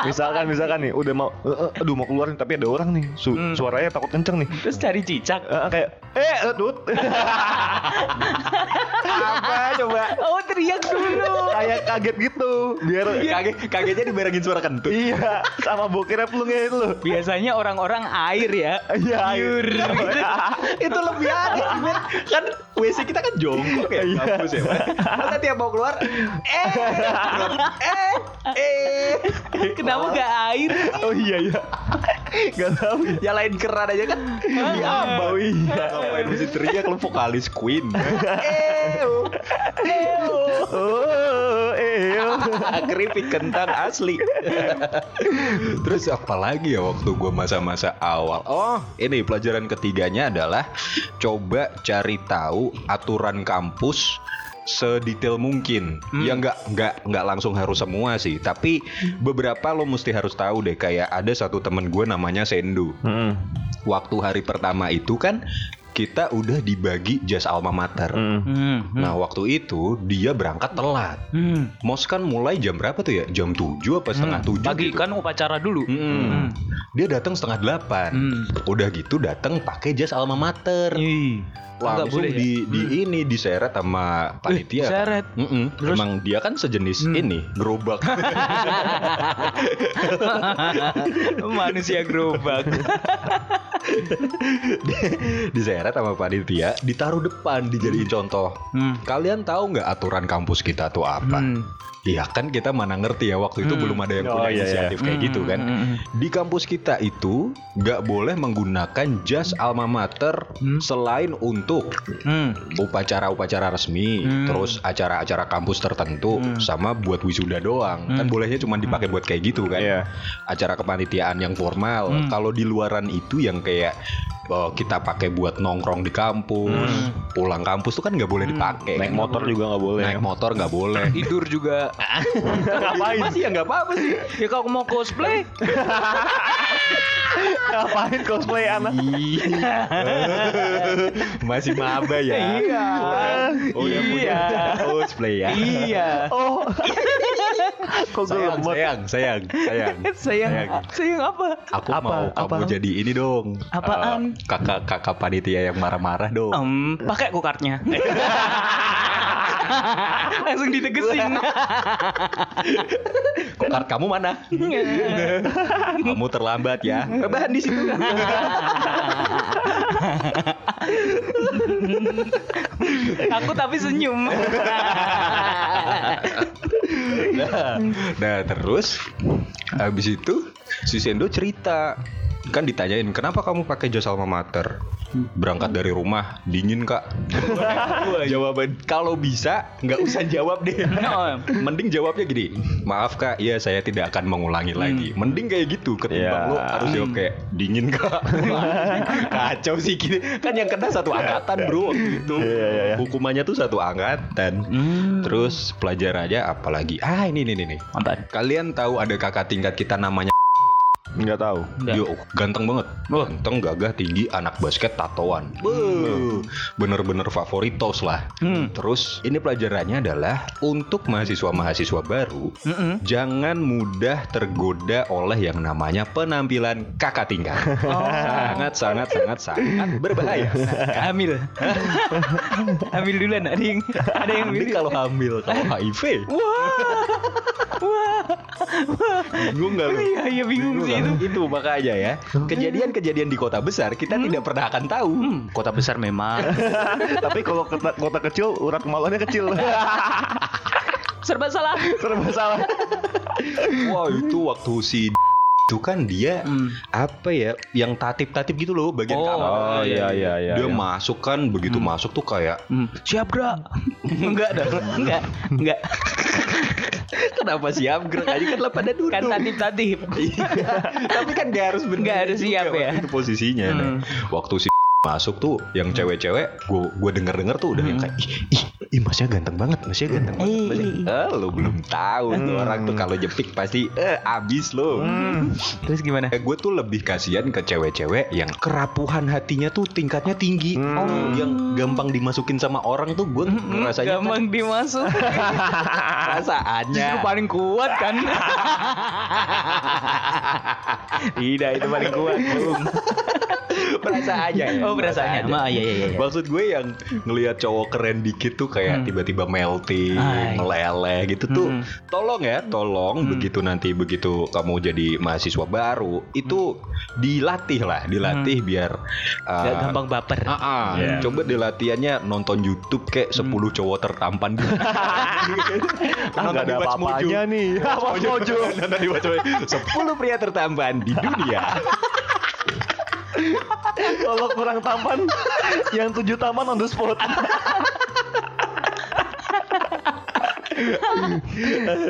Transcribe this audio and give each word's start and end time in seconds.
misalkan 0.03 0.45
misalkan 0.45 0.79
nih 0.81 0.91
udah 0.91 1.13
mau 1.13 1.29
eh, 1.41 1.51
eh, 1.51 1.81
aduh 1.81 1.93
mau 1.93 2.05
keluar 2.05 2.27
nih 2.27 2.37
tapi 2.37 2.55
ada 2.55 2.67
orang 2.67 2.89
nih. 2.91 3.05
Su- 3.15 3.33
Hmm. 3.33 3.57
Suaranya 3.57 3.89
takut 3.89 4.07
kenceng 4.07 4.37
nih. 4.37 4.49
Terus 4.61 4.77
cari 4.77 5.01
cicak. 5.01 5.41
Eh, 5.43 5.67
kayak 5.69 5.87
eh 6.13 6.53
dut. 6.53 6.85
apa 9.03 9.57
coba? 9.75 10.03
Oh 10.19 10.39
teriak 10.43 10.81
dulu. 10.81 11.33
Kayak 11.51 11.79
kaget 11.87 12.15
gitu. 12.21 12.51
Biar 12.83 13.05
Kaget 13.09 13.55
Kagetnya 13.67 14.05
dibarengin 14.05 14.41
suara 14.41 14.59
kentut 14.59 14.91
Iya, 14.91 15.41
sama 15.59 15.87
bokirnya 16.13 16.29
pelungnya 16.29 16.59
itu. 16.63 16.79
Biasanya 17.01 17.51
orang-orang 17.53 18.03
air 18.05 18.51
ya. 18.53 18.73
Iya, 18.93 19.17
Pure. 19.33 19.81
itu 20.85 20.99
lebih 21.01 21.29
aneh 21.29 21.97
kan 22.23 22.43
WC 22.75 22.97
kita 23.03 23.19
kan 23.19 23.33
jongkok 23.35 23.89
ya 23.89 24.03
Iya. 24.03 24.17
kampus 24.19 24.51
ya 24.51 24.61
Mas. 24.61 24.81
masa 24.93 25.37
tiap 25.39 25.57
mau 25.57 25.69
keluar 25.69 25.93
eh 25.97 26.69
eh 27.81 28.13
eh 28.53 29.13
Kenapa 29.73 30.05
nggak 30.11 30.31
air? 30.51 30.69
Oh 31.01 31.13
iya 31.13 31.37
iya. 31.39 31.59
Gak 32.51 32.71
tahu. 32.75 32.97
nyalain 33.21 33.55
keran 33.55 33.87
aja 33.87 34.03
kan 34.07 34.19
Iya, 34.43 34.93
bau 35.17 35.37
iya. 35.37 35.53
ngapain 35.65 36.25
mesti 36.27 36.45
teriak 36.49 36.85
lu 36.85 36.97
vokalis 36.97 37.45
Queen 37.47 37.89
eh 38.43 39.01
Oh, 39.03 39.25
eh. 39.85 41.42
keripik 42.89 43.27
kentang 43.29 43.69
asli. 43.69 44.17
Terus 45.85 46.09
apa 46.09 46.35
lagi 46.35 46.75
ya 46.75 46.81
waktu 46.83 47.09
gue 47.13 47.31
masa-masa 47.31 47.95
awal? 48.01 48.41
Oh 48.45 48.79
ini 48.97 49.21
pelajaran 49.21 49.69
ketiganya 49.69 50.29
adalah 50.33 50.67
coba 51.21 51.71
cari 51.85 52.17
tahu 52.25 52.73
aturan 52.89 53.45
kampus 53.45 54.17
sedetail 54.63 55.35
mungkin. 55.35 55.99
Ya 56.23 56.39
nggak 56.39 56.71
nggak 56.71 56.93
nggak 57.07 57.25
langsung 57.27 57.53
harus 57.53 57.83
semua 57.83 58.15
sih 58.15 58.39
tapi 58.39 58.79
beberapa 59.19 59.75
lo 59.75 59.83
mesti 59.83 60.15
harus 60.15 60.33
tahu 60.33 60.63
deh. 60.63 60.75
Kayak 60.79 61.11
ada 61.11 61.31
satu 61.35 61.59
temen 61.59 61.91
gue 61.91 62.03
namanya 62.07 62.47
Sendu. 62.47 62.95
Hmm. 63.03 63.35
waktu 63.83 64.15
hari 64.23 64.39
pertama 64.39 64.87
itu 64.95 65.19
kan 65.19 65.43
kita 65.93 66.27
udah 66.29 66.59
dibagi 66.59 67.21
jas 67.23 67.45
alma 67.45 67.69
mater 67.69 68.09
Hmm. 68.09 68.41
Hmm. 68.41 68.79
nah 68.91 69.13
waktu 69.13 69.57
itu 69.57 69.81
dia 70.03 70.31
berangkat 70.31 70.73
telat 70.73 71.21
Hmm. 71.29 71.69
Mos 71.81 72.03
kan 72.03 72.21
mulai 72.21 72.55
jam 72.55 72.75
berapa 72.75 72.99
tuh 72.99 73.13
ya? 73.15 73.25
Jam 73.27 73.51
7 73.51 73.79
apa 73.95 74.09
setengah 74.11 74.41
tujuh 74.41 74.65
Pagi 74.65 74.89
gitu. 74.89 74.97
kan 74.97 75.09
upacara 75.11 75.57
dulu. 75.57 75.85
Mm-mm. 75.85 76.49
Dia 76.91 77.07
datang 77.07 77.33
setengah 77.33 77.57
delapan. 77.59 78.11
Hmm. 78.11 78.43
Udah 78.65 78.89
gitu 78.89 79.17
datang 79.17 79.57
pakai 79.59 79.93
jas 79.93 80.11
alma 80.11 80.33
mater. 80.33 80.93
Nggak 81.75 81.81
Langsung 82.05 82.15
boleh 82.15 82.31
ya? 82.31 82.37
di, 82.37 82.49
di 82.65 82.81
ini 83.01 83.19
diseret 83.23 83.73
sama 83.73 84.05
panitia. 84.39 84.83
kan. 84.83 84.91
diseret? 84.93 85.25
Mm-mm. 85.35 85.63
Terus? 85.75 85.93
Emang 85.93 86.11
dia 86.21 86.37
kan 86.39 86.53
sejenis 86.53 86.99
Hmm. 87.03 87.15
ini 87.17 87.39
gerobak. 87.53 87.99
Manusia 91.43 92.01
gerobak. 92.01 92.65
diseret 95.51 95.93
sama 95.93 96.13
panitia, 96.13 96.75
ditaruh 96.81 97.21
depan, 97.21 97.67
dijadiin 97.67 98.07
contoh. 98.07 98.53
Hmm. 98.71 98.97
Kalian 99.03 99.43
tahu 99.43 99.77
nggak 99.77 99.87
aturan 99.87 100.25
kampus 100.25 100.61
kita 100.61 100.89
tuh 100.89 101.03
apa? 101.03 101.39
Hmm. 101.39 101.61
Iya 102.03 102.27
kan 102.27 102.51
kita 102.51 102.75
mana 102.75 102.99
ngerti 102.99 103.31
ya 103.31 103.39
waktu 103.39 103.63
itu 103.63 103.79
Hmm. 103.79 103.83
belum 103.87 103.97
ada 104.03 104.13
yang 104.19 104.27
Oh, 104.27 104.35
punya 104.35 104.43
iya, 104.43 104.51
iya. 104.51 104.63
inisiatif 104.67 104.99
kayak 104.99 105.15
Hmm, 105.15 105.27
gitu 105.31 105.41
kan. 105.47 105.59
hmm, 105.63 105.71
hmm. 105.79 105.95
Di 106.19 106.27
kampus 106.27 106.63
kita 106.67 106.99
itu 106.99 107.35
nggak 107.79 108.03
boleh 108.03 108.35
menggunakan 108.35 109.07
jas 109.23 109.55
alma 109.55 109.87
mater 109.87 110.35
Hmm. 110.59 110.83
selain 110.83 111.31
untuk 111.39 111.95
Hmm. 112.27 112.59
upacara-upacara 112.75 113.71
resmi, 113.71 114.19
Hmm. 114.19 114.51
terus 114.51 114.83
acara-acara 114.83 115.47
kampus 115.47 115.79
tertentu, 115.79 116.43
Hmm. 116.43 116.59
sama 116.59 116.91
buat 116.91 117.23
wisuda 117.23 117.63
doang. 117.63 118.03
Kan 118.11 118.27
Hmm. 118.27 118.33
bolehnya 118.35 118.59
cuma 118.59 118.75
dipakai 118.75 119.07
buat 119.07 119.23
kayak 119.23 119.55
gitu 119.55 119.71
kan. 119.71 119.79
Iya. 119.79 120.03
Acara 120.43 120.75
kepanitiaan 120.75 121.39
yang 121.39 121.55
formal. 121.55 122.11
Hmm. 122.11 122.27
Kalau 122.27 122.51
di 122.51 122.67
luaran 122.67 123.07
itu 123.07 123.39
yang 123.39 123.63
kayak 123.63 123.72
Yeah. 123.73 123.95
Oh, 124.45 124.69
kita 124.71 124.99
pakai 124.99 125.29
buat 125.29 125.57
nongkrong 125.57 126.01
di 126.01 126.09
kampus, 126.09 126.73
Hmm. 126.73 127.09
pulang 127.31 127.61
kampus 127.61 127.93
tuh 127.93 128.01
kan 128.01 128.11
nggak 128.11 128.25
boleh 128.25 128.43
Hmm. 128.43 128.53
dipakai. 128.53 128.93
Naik 128.97 129.13
motor 129.13 129.39
juga 129.43 129.63
nggak 129.69 129.81
boleh. 129.81 130.01
Naik 130.03 130.19
motor 130.19 130.49
nggak 130.51 130.69
boleh. 130.69 131.03
Tidur 131.15 131.43
juga. 131.45 131.89
Ngapain 132.65 133.21
sih 133.29 133.41
ya 133.41 133.47
nggak 133.49 133.63
apa-apa 133.63 133.91
sih. 133.93 134.17
ya 134.37 134.45
kalau 134.47 134.67
mau 134.67 134.83
cosplay. 134.83 135.43
Ngapain 137.65 138.19
cosplay 138.23 138.65
anak? 138.67 138.93
Masih 141.43 141.73
maba 141.73 142.17
ya. 142.19 142.33
Iya. 142.61 142.85
Oh, 143.73 143.73
punya 143.73 143.99
Iya. 144.13 144.41
cosplay 144.79 145.33
ya. 145.41 145.49
iya. 145.51 146.07
Oh, 146.29 146.61
Kok 148.13 148.25
sayang, 148.25 148.61
lemot? 148.61 148.73
sayang, 148.73 148.99
sayang, 149.07 149.41
sayang. 149.49 149.95
sayang, 150.15 150.51
sayang 150.89 151.21
apa? 151.23 151.45
Aku 151.73 151.89
Apa? 151.91 152.05
mau 152.05 152.25
kamu 152.31 152.53
Apa? 152.61 152.69
jadi 152.69 152.89
ini 152.95 153.11
dong. 153.11 153.57
Apaan? 153.71 154.32
Kakak 154.49 154.89
kakak 154.89 155.15
panitia 155.21 155.61
yang 155.71 155.77
marah-marah 155.79 156.29
dong. 156.33 156.53
Em, 156.53 156.97
pakai 156.99 157.31
kukartnya. 157.33 157.81
Langsung 160.45 160.69
ditegesin. 160.69 161.33
Kokar 163.59 163.83
kamu 163.87 164.07
mana? 164.09 164.37
kamu 166.03 166.27
terlambat 166.29 166.83
ya. 166.83 167.07
Rebahan 167.07 167.53
di 167.53 167.61
situ. 167.63 167.79
Aku 173.39 173.55
tapi 173.55 173.79
senyum. 173.79 174.27
nah, 177.33 177.79
nah, 178.19 178.43
terus 178.43 178.99
habis 179.73 180.05
itu 180.11 180.51
si 180.85 180.99
Sendo 180.99 181.31
cerita 181.31 181.95
kan 182.51 182.67
ditanyain 182.67 183.07
kenapa 183.15 183.39
kamu 183.39 183.63
pakai 183.63 183.87
jas 183.87 184.03
alma 184.03 184.27
mater? 184.27 184.83
Berangkat 185.37 185.71
dari 185.71 185.93
rumah 185.93 186.41
dingin 186.43 186.83
kak. 186.83 187.05
Jawaban 188.31 188.75
kalau 188.83 189.13
bisa 189.15 189.69
nggak 189.79 189.99
usah 190.03 190.27
jawab 190.27 190.65
deh. 190.67 190.75
Oh. 191.13 191.37
mending 191.61 191.93
jawabnya 191.93 192.25
gini 192.25 192.57
maaf 192.87 193.19
kak 193.21 193.37
ya 193.37 193.59
saya 193.61 193.85
tidak 193.85 194.09
akan 194.11 194.25
mengulangi 194.25 194.73
lagi. 194.73 195.13
Mending 195.13 195.45
kayak 195.45 195.77
gitu 195.77 195.93
ketimbang 195.99 196.49
Ya. 196.49 196.49
lo 196.49 196.57
harus 196.57 196.89
jawab 196.89 197.11
kayak 197.13 197.33
dingin 197.53 197.93
kak. 197.93 198.23
Kacau 199.35 199.77
sih 199.77 199.93
gini. 199.99 200.17
Kan 200.41 200.57
yang 200.57 200.71
kena 200.71 200.89
satu 200.89 201.13
angkatan 201.13 201.69
bro 201.69 201.93
waktu 201.93 202.23
itu. 202.25 202.35
Iya, 202.39 202.49
iya, 202.49 202.83
iya. 202.89 202.95
hukumannya 202.97 203.45
tuh 203.45 203.55
satu 203.61 203.77
angkatan. 203.77 204.65
Terus 205.21 205.75
pelajarannya 205.77 206.41
apalagi 206.41 206.97
ah 207.05 207.29
ini 207.29 207.45
ini 207.45 207.53
ini 207.53 207.77
kalian 208.33 208.73
tahu 208.73 208.97
ada 208.97 209.13
kakak 209.19 209.53
tingkat 209.53 209.77
kita 209.77 209.99
namanya 209.99 210.33
Nggak 211.13 211.39
tahu. 211.39 211.59
Nggak. 211.85 211.95
Yo, 211.95 212.05
ganteng 212.33 212.65
banget. 212.65 212.87
Ganteng, 213.09 213.55
gagah, 213.61 213.91
tinggi, 213.93 214.25
anak 214.33 214.57
basket, 214.57 214.97
tatoan. 214.97 215.53
Beuh, 215.61 216.41
Bener-bener 216.79 217.27
favoritos 217.29 218.01
lah. 218.01 218.25
Hmm. 218.41 218.73
Terus 218.73 219.21
ini 219.21 219.37
pelajarannya 219.37 220.01
adalah 220.01 220.49
untuk 220.65 221.05
mahasiswa-mahasiswa 221.05 222.01
baru, 222.01 222.49
Mm-mm. 222.65 223.03
jangan 223.05 223.59
mudah 223.61 224.25
tergoda 224.33 225.05
oleh 225.13 225.49
yang 225.51 225.61
namanya 225.61 226.07
penampilan 226.07 226.97
kakak 226.97 227.29
tingkat. 227.29 227.57
Sangat, 227.83 228.73
sangat, 228.73 229.07
sangat, 229.13 229.39
sangat 229.39 229.87
berbahaya. 230.01 230.49
Hamil. 231.09 231.37
Hamil 232.95 233.15
duluan 233.21 233.45
ada 233.45 233.61
yang 233.61 233.79
ada 234.13 234.31
yang 234.33 234.49
Mending 234.53 234.73
kalau 234.73 234.91
hamil, 234.93 235.41
kalau 235.41 235.63
HIV. 235.65 236.29
Bingung 239.53 239.73
nggak 239.79 239.87
lu? 239.89 239.97
Iya, 239.99 240.23
iya 240.29 240.43
bingung 240.45 240.77
sih 240.85 240.93
itu. 240.99 241.11
itu 241.31 241.41
makanya 241.47 241.93
ya 241.95 242.13
kejadian-kejadian 242.33 243.29
di 243.29 243.37
kota 243.37 243.59
besar 243.59 243.93
kita 243.97 244.19
tidak 244.19 244.43
pernah 244.43 244.69
akan 244.69 244.83
tahu 244.85 245.11
Hmm, 245.13 245.39
kota 245.53 245.71
besar 245.71 245.95
memang. 246.01 246.41
Tapi 247.25 247.39
kalau 247.45 247.63
kota, 247.63 247.93
kota 247.95 248.19
kecil 248.19 248.57
urat 248.59 248.81
kemaluannya 248.81 249.21
kecil. 249.23 249.53
Serba 251.27 251.47
salah. 251.47 251.79
Serba 252.01 252.27
salah. 252.35 252.59
Wah 253.87 254.07
itu 254.11 254.37
waktu 254.43 254.73
si 254.83 255.01
itu 255.63 255.79
kan 255.79 256.03
dia 256.03 256.43
Hmm. 256.43 256.67
apa 256.91 257.31
ya 257.31 257.51
yang 257.71 257.95
tatip-tatip 257.95 258.51
gitu 258.59 258.75
loh 258.75 258.91
bagian 258.91 259.15
Oh, 259.15 259.23
kamar. 259.23 259.47
Oh 259.47 259.81
iya 259.87 260.11
iya 260.11 260.33
iya. 260.35 260.53
dia 260.59 260.67
iya. 260.67 260.75
masuk 260.75 261.23
kan 261.23 261.47
begitu 261.47 261.79
masuk 261.79 262.11
tuh 262.11 262.19
kayak 262.21 262.59
Hmm. 262.67 262.91
Siap, 263.07 263.31
Gra. 263.31 263.55
Enggak 264.27 264.59
dong. 264.59 264.83
Enggak. 264.99 265.23
Enggak. 265.47 265.79
kenapa 267.39 267.67
siap 267.71 268.11
gerak 268.11 268.27
aja 268.27 268.45
kan 268.55 268.59
lah 268.59 268.71
pada 268.71 268.91
duduk. 268.91 269.15
Kan 269.15 269.31
tatip-tatip. 269.31 269.99
Tapi 271.15 271.31
kan 271.31 271.47
gak 271.55 271.65
harus 271.75 271.83
bener 271.87 272.01
Nggak 272.03 272.17
harus 272.27 272.37
siap 272.43 272.67
ya. 272.75 272.89
Itu 272.99 273.07
posisinya. 273.07 273.67
Hmm. 273.71 273.79
Nah, 273.79 273.91
Waktu 274.35 274.55
si 274.59 274.67
masuk 275.03 275.35
tuh 275.39 275.59
yang 275.75 275.91
cewek-cewek 275.91 276.63
gue 276.63 276.83
gue 276.95 277.11
denger 277.11 277.35
denger 277.35 277.55
tuh 277.59 277.75
udah 277.75 277.83
yang 277.83 277.99
kayak 277.99 278.15
ih, 278.23 278.47
ih, 278.55 278.63
ih 278.93 279.01
masnya 279.01 279.25
ganteng 279.27 279.57
banget 279.57 279.81
masnya 279.83 280.07
ganteng 280.11 280.35
banget 280.37 280.53
Eh. 280.53 280.67
masnya 280.69 280.89
eh, 281.03 281.29
lo 281.33 281.49
belum 281.49 281.81
tahu 281.83 282.27
tuh 282.37 282.55
orang 282.55 282.79
tuh 282.83 282.93
kalau 282.93 283.15
jepik 283.15 283.49
pasti 283.51 283.89
eh 283.95 284.21
abis 284.21 284.71
lo 284.71 285.01
Terus 285.83 285.99
gimana? 285.99 286.29
Eh, 286.29 286.39
gue 286.39 286.55
tuh 286.55 286.71
lebih 286.71 287.01
kasihan 287.01 287.49
ke 287.49 287.61
cewek-cewek 287.61 288.29
yang 288.29 288.47
kerapuhan 288.57 289.25
hatinya 289.25 289.67
tuh 289.67 289.83
tingkatnya 289.83 290.33
tinggi. 290.33 290.77
Hmm. 290.77 290.95
Oh, 290.95 291.05
yang 291.33 291.51
gampang 291.75 292.09
dimasukin 292.09 292.55
sama 292.55 292.79
orang 292.81 293.13
tuh 293.13 293.27
gue 293.27 293.49
rasanya 293.81 294.17
Gampang 294.17 294.47
dimasuk. 294.47 295.03
perasaannya. 296.25 296.93
Justru 296.95 297.17
paling 297.19 297.47
kuat 297.47 297.91
kan. 297.97 298.15
Tidak, 301.35 301.69
itu 301.77 301.87
paling 301.87 302.11
kuat. 302.11 302.37
Perasaannya. 303.99 304.67
ya. 304.79 304.83
Oh, 304.83 304.93
perasaannya. 304.93 305.49
Ma, 305.49 305.67
iya, 305.67 305.81
iya, 305.81 305.93
iya. 306.13 306.17
Maksud 306.17 306.45
gue 306.47 306.63
yang 306.69 306.93
ngelihat 307.23 307.57
cowok 307.57 307.87
keren 307.91 308.21
dikit 308.21 308.55
tuh 308.55 308.67
kayak 308.67 308.93
Hmm. 308.93 309.05
tiba-tiba 309.05 309.43
melting, 309.45 310.15
Ay. 310.15 310.55
meleleh 310.55 311.21
gitu 311.29 311.45
tuh. 311.47 311.67
Hmm. 311.69 311.81
Tolong 312.07 312.41
ya, 312.41 312.61
tolong 312.63 313.25
begitu 313.27 313.59
nanti 313.59 313.91
begitu 313.91 314.45
kamu 314.49 314.73
jadi 314.79 315.07
mahasiswa 315.17 315.65
baru 315.65 316.21
itu 316.33 316.77
dilatih 317.17 317.81
lah, 317.83 318.05
dilatih 318.05 318.61
biar 318.61 318.91
uh, 319.45 319.63
Gak 319.63 319.75
gampang 319.81 320.05
baper. 320.07 320.39
Ah, 320.45 320.53
ah. 320.53 320.87
Iya. 320.93 321.17
coba 321.21 321.41
di 321.41 321.55
latihannya 321.55 322.21
nonton 322.23 322.61
YouTube 322.61 323.07
kayak 323.09 323.31
10 323.31 323.49
cowok 323.49 323.97
tertampan 323.99 324.57
di 324.57 324.63
Ah, 326.33 326.49
nggak 326.49 326.65
ada 326.65 326.75
apa-apanya 326.81 327.41
nih. 327.45 327.69
Apa 327.79 328.17
mojo? 328.17 328.57
Nonton 328.77 328.99
di. 328.99 329.07
10 329.67 330.13
pria 330.19 330.35
tertampan 330.37 331.01
di 331.01 331.13
dunia. 331.13 331.61
Kalau 334.21 334.47
kurang 334.53 334.77
tampan, 334.79 335.25
yang 335.91 336.13
tujuh 336.13 336.37
tampan 336.37 336.69
on 336.69 336.77
the 336.77 336.87
spot. 336.87 337.17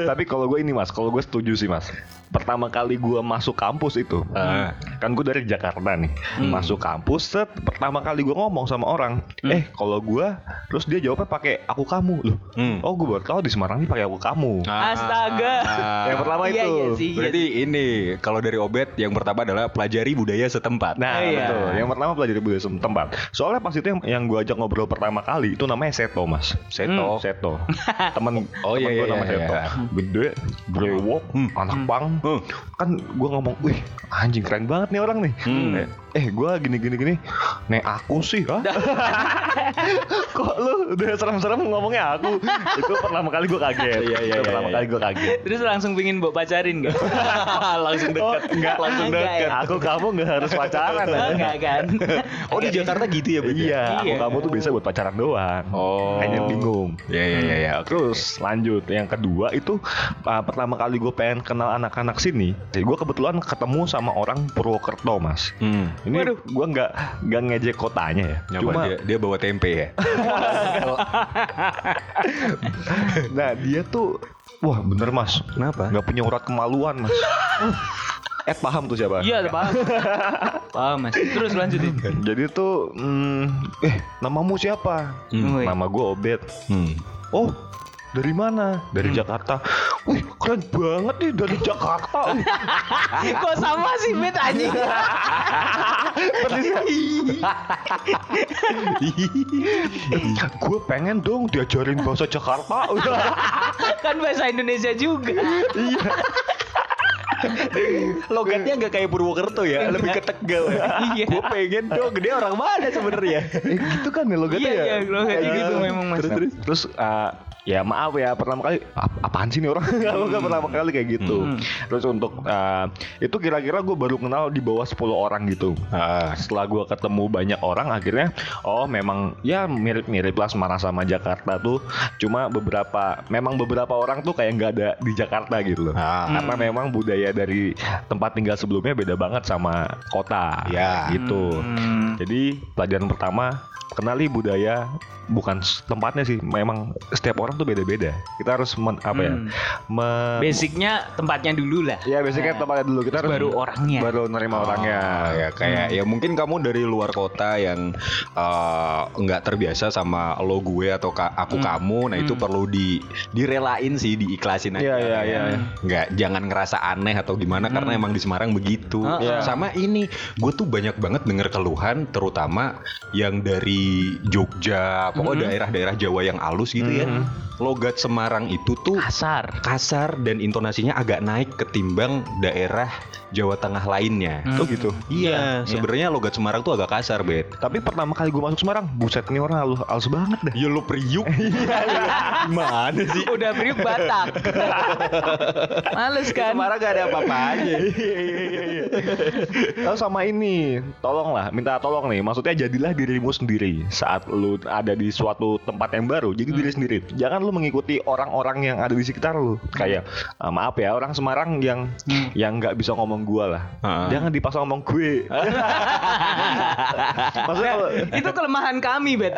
Tapi 0.08 0.24
kalau 0.24 0.46
gue 0.48 0.60
ini 0.64 0.72
mas, 0.72 0.90
kalau 0.90 1.12
gue 1.12 1.22
setuju 1.22 1.54
sih 1.56 1.68
mas. 1.68 1.92
Pertama 2.34 2.72
kali 2.72 2.98
gue 2.98 3.20
masuk 3.22 3.54
kampus 3.54 4.00
itu, 4.00 4.26
Ah. 4.34 4.74
Kan 5.04 5.12
gue 5.12 5.26
dari 5.26 5.42
Jakarta 5.44 5.92
nih, 5.94 6.12
masuk 6.42 6.80
kampus. 6.80 7.26
Set, 7.26 7.52
pertama 7.60 8.00
kali 8.00 8.22
gue 8.22 8.32
ngomong 8.32 8.64
sama 8.64 8.88
orang, 8.88 9.20
eh 9.44 9.68
kalau 9.72 10.00
gue, 10.00 10.28
terus 10.68 10.84
dia 10.84 11.00
jawabnya 11.00 11.26
pakai 11.26 11.60
aku 11.64 11.84
kamu 11.84 12.16
loh. 12.24 12.38
Hmm. 12.54 12.80
Oh 12.80 12.94
gue 12.94 13.06
baru 13.06 13.22
tahu 13.22 13.40
di 13.40 13.52
Semarang 13.52 13.80
nih 13.80 13.90
pakai 13.90 14.06
aku 14.06 14.18
kamu. 14.18 14.54
Astaga. 14.64 15.54
Ah. 15.62 16.06
Yang 16.06 16.18
pertama 16.20 16.44
Iya, 16.46 16.64
itu. 16.64 16.70
iya 16.70 16.88
sih, 16.94 17.10
iya 17.10 17.18
Berarti 17.18 17.44
ini 17.60 17.86
kalau 18.18 18.40
dari 18.40 18.56
Obet 18.56 18.90
yang 18.96 19.12
pertama 19.12 19.44
adalah 19.44 19.68
pelajari 19.68 20.12
budaya 20.14 20.46
setempat. 20.46 20.96
Nah 20.96 21.20
Iya. 21.20 21.38
betul. 21.42 21.66
Yang 21.76 21.88
pertama 21.90 22.12
pelajari 22.14 22.40
budaya 22.40 22.62
setempat. 22.62 23.08
Soalnya 23.32 23.60
pas 23.60 23.74
itu 23.74 23.84
yang, 23.84 24.00
yang 24.04 24.24
gue 24.26 24.40
ajak 24.40 24.56
ngobrol 24.56 24.86
pertama 24.86 25.20
kali 25.20 25.54
itu 25.54 25.66
namanya 25.66 25.92
Seto 25.94 26.24
mas. 26.24 26.54
Seto. 26.70 27.18
Seto. 27.18 27.58
Temen. 28.16 28.46
Oh, 28.62 28.76
iya, 28.76 28.88
temen 28.88 28.94
gue 28.94 29.06
iya, 29.06 29.12
nama 29.12 29.24
iya, 29.24 29.32
Seto. 29.34 29.54
iya. 29.54 29.66
Gede, 29.92 30.28
brewok, 30.70 31.24
Hmm. 31.34 31.50
anak 31.56 31.80
pang. 31.84 32.06
Hmm. 32.22 32.40
Kan 32.76 32.90
gue 32.98 33.30
ngomong, 33.30 33.56
wih 33.60 33.78
anjing 34.12 34.44
keren 34.44 34.66
banget 34.66 34.93
nih 34.94 35.02
orang 35.02 35.18
nih. 35.26 35.34
Hmm. 35.42 35.90
Eh, 36.14 36.20
eh 36.20 36.26
gue 36.30 36.52
gini 36.62 36.78
gini 36.78 36.96
gini. 36.96 37.14
Nek 37.68 37.82
aku 37.82 38.22
sih, 38.22 38.46
hah? 38.46 38.62
Kok 40.38 40.54
lu 40.58 40.74
udah 40.94 41.16
serem-serem 41.16 41.62
ngomongnya 41.64 42.18
aku? 42.18 42.38
itu 42.76 42.94
pertama 43.00 43.30
kali 43.30 43.46
gue 43.48 43.58
kaget. 43.58 43.82
Iya, 43.82 43.98
iya, 44.02 44.18
Itu 44.18 44.26
iya, 44.30 44.38
pertama 44.42 44.68
iya. 44.70 44.76
kali 44.78 44.86
gue 44.86 45.00
kaget. 45.02 45.38
Terus 45.42 45.60
langsung 45.62 45.92
pingin 45.94 46.18
bawa 46.18 46.34
pacarin 46.36 46.86
gak? 46.86 46.96
langsung 47.86 48.12
Oh, 48.16 48.38
enggak, 48.40 48.78
langsung 48.78 49.08
deket. 49.10 49.50
Aku 49.66 49.76
kamu 49.78 50.06
nggak 50.16 50.30
harus 50.30 50.52
pacaran. 50.60 51.08
Enggak 51.10 51.56
kan? 51.60 51.84
Oh 52.54 52.60
di 52.62 52.70
Jakarta 52.70 53.04
gitu 53.10 53.30
ya 53.30 53.42
Bet? 53.42 53.56
Iya, 53.58 53.82
aku 54.00 54.08
Iya. 54.08 54.18
kamu 54.22 54.36
tuh 54.40 54.52
bisa 54.54 54.68
buat 54.70 54.86
pacaran 54.86 55.16
doang. 55.18 55.66
Oh. 55.74 56.22
Hanya 56.22 56.46
bingung. 56.46 56.96
Ya 57.10 57.24
ya 57.26 57.40
ya 57.42 57.58
ya. 57.58 57.74
Terus 57.84 58.38
lanjut 58.38 58.86
yang 58.86 59.10
kedua 59.10 59.50
itu 59.52 59.82
uh, 60.24 60.42
pertama 60.46 60.78
kali 60.78 61.02
gue 61.02 61.14
pengen 61.14 61.42
kenal 61.42 61.74
anak-anak 61.74 62.22
sini. 62.22 62.54
Jadi 62.72 62.84
gue 62.86 62.98
kebetulan 62.98 63.42
ketemu 63.42 63.90
sama 63.90 64.14
orang 64.14 64.46
Purwokerto 64.54 65.18
mas. 65.18 65.50
Hmm. 65.58 65.90
Ini 66.04 66.36
gue 66.36 66.66
nggak 66.76 66.90
nggak 67.24 67.42
ngejek 67.48 67.76
kotanya 67.80 68.24
ya. 68.28 68.38
Nyaman 68.52 68.64
Cuma 68.64 68.82
dia, 68.88 68.98
dia 69.08 69.18
bawa 69.20 69.38
tempe 69.40 69.70
ya. 69.72 69.88
nah 73.38 73.56
dia 73.56 73.82
tuh 73.88 74.20
wah 74.60 74.84
bener 74.84 75.10
mas. 75.16 75.40
Kenapa? 75.56 75.88
Nggak 75.88 76.06
punya 76.06 76.22
urat 76.28 76.44
kemaluan 76.44 77.08
mas. 77.08 77.16
Eh 78.44 78.52
paham 78.60 78.92
tuh 78.92 79.00
siapa? 79.00 79.24
Iya, 79.24 79.48
paham. 79.48 79.72
Paham, 80.76 81.08
Mas. 81.08 81.16
Terus 81.16 81.56
lanjutin. 81.56 81.96
Jadi 82.28 82.52
tuh 82.52 82.92
hmm, 82.92 83.72
eh 83.88 84.04
namamu 84.20 84.60
siapa? 84.60 85.16
Hmm. 85.32 85.64
Nama 85.64 85.88
gue 85.88 86.04
Obet. 86.04 86.44
Hmm. 86.68 86.92
Oh, 87.32 87.56
dari 88.14 88.30
mana? 88.32 88.78
Dari 88.90 89.10
Hmm. 89.10 89.18
Jakarta. 89.18 89.56
wih 90.04 90.20
keren 90.36 90.62
banget 90.68 91.16
nih 91.18 91.32
dari 91.34 91.58
Jakarta. 91.60 92.22
Kok 93.42 93.56
sama 93.58 93.92
sih 93.98 94.14
Bet 94.14 94.36
anjing? 94.36 94.70
gue 100.60 100.80
pengen 100.86 101.20
dong 101.20 101.48
diajarin 101.50 102.00
bahasa 102.02 102.26
Jakarta. 102.26 102.88
kan 104.06 104.16
bahasa 104.20 104.48
Indonesia 104.48 104.92
juga. 104.94 105.34
Logatnya 108.30 108.74
nggak 108.78 108.92
kayak 108.94 109.10
Purwokerto 109.10 109.64
ya, 109.64 109.92
lebih 109.92 110.14
ke 110.14 110.22
Tegal. 110.24 110.72
Iya. 111.12 111.26
Gue 111.28 111.44
pengen 111.44 111.86
dong, 111.90 112.14
dia 112.16 112.34
orang 112.38 112.56
mana 112.56 112.88
sebenarnya? 112.88 113.42
eh, 113.52 113.78
gitu 113.80 114.10
kan 114.10 114.24
ya 114.26 114.38
logatnya 114.38 114.64
Iya, 114.64 114.72
ya. 114.72 114.84
iya, 114.86 114.98
logatnya 115.04 115.40
Iya. 115.42 115.56
gitu 115.60 115.74
memang, 115.80 116.06
Mas. 116.08 116.20
Terus 116.20 116.32
terus, 116.32 116.52
terus 116.64 116.82
eh, 116.90 117.30
ya 117.64 117.80
maaf 117.82 118.12
ya 118.20 118.36
pertama 118.36 118.60
kali 118.60 118.84
"Ap- 118.92 119.20
apaan 119.24 119.48
sih 119.48 119.64
nih 119.64 119.72
orang 119.72 119.88
kalau 120.08 120.28
kan 120.28 120.42
pertama 120.44 120.68
kali 120.68 120.90
kayak 120.92 121.08
gitu. 121.20 121.48
Hmm. 121.48 121.58
Terus 121.88 122.04
untuk 122.04 122.44
eh, 122.44 122.86
itu 123.24 123.36
kira-kira 123.40 123.80
gue 123.80 123.96
baru 123.96 124.20
kenal 124.20 124.52
di 124.52 124.60
bawah 124.60 124.84
10 124.84 125.00
orang 125.10 125.48
gitu. 125.48 125.72
Ah, 125.90 126.36
Setelah 126.36 126.68
gue 126.68 126.84
ketemu 126.86 127.24
banyak 127.32 127.60
orang 127.64 127.88
akhirnya 127.90 128.36
oh 128.62 128.84
memang 128.84 129.40
ya 129.42 129.64
mirip-mirip 129.66 130.36
lah 130.36 130.52
Semarang 130.52 130.80
sama 130.80 131.08
Jakarta 131.08 131.56
tuh. 131.58 131.80
Cuma 132.20 132.52
beberapa 132.52 133.24
memang 133.32 133.56
beberapa 133.56 133.96
orang 133.96 134.20
tuh 134.22 134.36
kayak 134.36 134.52
nggak 134.60 134.72
ada 134.76 134.90
di 135.00 135.12
Jakarta 135.16 135.56
gitu 135.64 135.92
loh. 135.92 135.96
Ah. 135.96 136.28
Karena 136.40 136.56
memang 136.60 136.92
budaya 136.92 137.32
dari 137.32 137.72
tempat 138.12 138.36
tinggal 138.36 138.60
sebelumnya 138.60 138.92
beda 138.92 139.16
banget 139.16 139.48
sama 139.48 139.88
kota. 140.12 140.68
Ya. 140.68 141.08
Gitu. 141.16 141.64
Hmm. 141.64 142.20
Jadi 142.20 142.60
pelajaran 142.76 143.08
pertama 143.08 143.73
kenali 143.92 144.26
budaya 144.26 144.88
bukan 145.24 145.60
tempatnya 145.88 146.28
sih, 146.28 146.36
memang 146.38 146.92
setiap 147.10 147.40
orang 147.40 147.56
tuh 147.56 147.64
beda-beda. 147.64 148.12
Kita 148.36 148.60
harus 148.60 148.76
men- 148.76 149.00
apa 149.00 149.22
ya? 149.22 149.32
Hmm. 149.32 149.48
me- 149.88 150.44
Basicnya 150.44 151.08
tempatnya 151.14 151.56
dulu 151.56 151.88
lah. 151.88 151.96
ya 152.04 152.20
basicnya 152.20 152.54
tempatnya 152.54 152.84
dulu 152.84 153.00
kita 153.02 153.18
Terus 153.18 153.32
harus 153.32 153.36
baru 153.40 153.50
orangnya. 153.56 154.00
baru 154.04 154.22
nerima 154.28 154.58
orangnya. 154.62 155.00
Ah, 155.00 155.28
ya 155.32 155.48
kayak 155.50 155.86
ya 155.92 156.04
mungkin 156.04 156.36
kamu 156.36 156.60
dari 156.62 156.84
luar 156.84 157.10
kota 157.10 157.56
yang 157.56 157.96
eh, 158.36 159.02
nggak 159.16 159.42
terbiasa 159.44 159.90
sama 159.90 160.36
lo 160.40 160.60
gue 160.60 160.92
atau 160.92 161.10
ka- 161.10 161.32
aku 161.34 161.56
kamu, 161.58 162.00
nah 162.10 162.18
itu 162.20 162.36
perlu 162.36 162.68
di 162.68 163.00
direlain 163.32 163.96
sih, 163.96 164.20
diiklasin 164.20 164.76
aja. 164.76 164.84
Iya, 164.84 164.96
iya, 164.98 165.08
Kayak 165.08 165.24
iya, 165.24 165.40
iya. 165.48 165.60
Nggak 165.80 166.06
jangan 166.16 166.44
ngerasa 166.46 166.78
aneh 166.84 167.16
atau 167.16 167.34
gimana 167.36 167.72
karena 167.72 167.96
emang 167.96 168.12
di 168.12 168.20
Semarang 168.20 168.52
begitu. 168.52 169.00
Ah, 169.02 169.24
Iya. 169.24 169.40
Sama 169.40 169.72
ini, 169.74 170.04
gue 170.36 170.52
tuh 170.52 170.68
banyak 170.68 171.00
banget 171.00 171.24
denger 171.24 171.48
keluhan, 171.50 172.12
terutama 172.12 172.76
yang 173.12 173.40
dari 173.40 173.73
Jogja, 174.26 175.12
pokoknya 175.12 175.48
daerah-daerah 175.48 175.96
Jawa 175.96 176.22
yang 176.24 176.38
halus 176.38 176.72
gitu 176.72 176.90
ya. 176.90 177.06
Logat 177.58 177.96
Semarang 177.96 178.50
itu 178.50 178.74
tuh 178.82 178.98
Kasar. 178.98 179.62
kasar 179.62 180.18
dan 180.20 180.42
intonasinya 180.42 180.98
agak 180.98 181.22
naik 181.22 181.54
ketimbang 181.54 182.26
daerah 182.40 182.90
Jawa 183.30 183.54
Tengah 183.56 183.82
lainnya. 183.84 184.42
Hmm. 184.42 184.58
Oh 184.58 184.66
gitu. 184.66 184.90
Iya, 185.08 185.62
Iya. 185.62 185.66
sebenarnya 185.66 186.10
logat 186.10 186.34
Semarang 186.34 186.62
tuh 186.62 186.74
agak 186.74 186.90
kasar, 186.92 187.22
Bet. 187.22 187.50
Tapi 187.56 187.78
pertama 187.78 188.14
kali 188.14 188.30
gue 188.30 188.42
masuk 188.42 188.62
Semarang, 188.62 188.90
buset 188.94 189.26
ini 189.30 189.38
orang 189.38 189.58
halus, 189.60 189.80
halus 189.86 190.06
banget 190.06 190.38
dah. 190.42 190.54
Ya 190.54 190.68
lo 190.68 190.82
priuk. 190.82 191.26
Gimana 192.46 192.90
sih? 192.94 193.24
Udah 193.28 193.50
beri 193.54 193.74
Batak. 193.74 194.28
Males 195.98 196.30
kan? 196.30 196.54
Semarang 196.54 196.78
gak 196.78 196.92
ada 196.92 197.04
apa-apanya. 197.08 197.76
Lalu 199.86 199.98
sama 199.98 200.20
ini, 200.24 200.82
tolonglah, 201.00 201.50
minta 201.50 201.78
tolong 201.78 202.10
nih. 202.10 202.20
Maksudnya 202.20 202.54
jadilah 202.66 202.92
dirimu 202.92 203.30
sendiri 203.30 203.63
saat 203.88 204.26
lu 204.26 204.56
ada 204.62 204.94
di 204.94 205.10
suatu 205.10 205.60
tempat 205.60 205.92
yang 205.92 206.06
baru. 206.06 206.32
Jadi 206.32 206.50
diri 206.50 206.70
sendiri. 206.70 206.98
Jangan 207.14 207.40
lu 207.40 207.52
mengikuti 207.52 208.00
orang-orang 208.00 208.58
yang 208.64 208.78
ada 208.78 208.92
di 208.92 209.02
sekitar 209.02 209.34
lu. 209.34 209.56
Kayak 209.72 210.08
ah, 210.36 210.50
maaf 210.50 210.76
ya, 210.76 210.92
orang 210.92 211.14
Semarang 211.14 211.60
yang 211.60 211.88
yang 212.34 212.58
nggak 212.58 212.74
bisa 212.74 212.92
ngomong 212.92 213.24
gua 213.24 213.46
lah. 213.50 213.64
Heeh. 213.80 214.08
Jangan 214.12 214.30
dipasang 214.30 214.62
ngomong 214.64 214.82
gue. 214.84 215.28
Maksudnya 217.44 217.74
kalau- 217.74 217.92
Itu 218.14 218.30
kelemahan 218.32 218.78
kami, 218.80 219.12
Bet. 219.16 219.34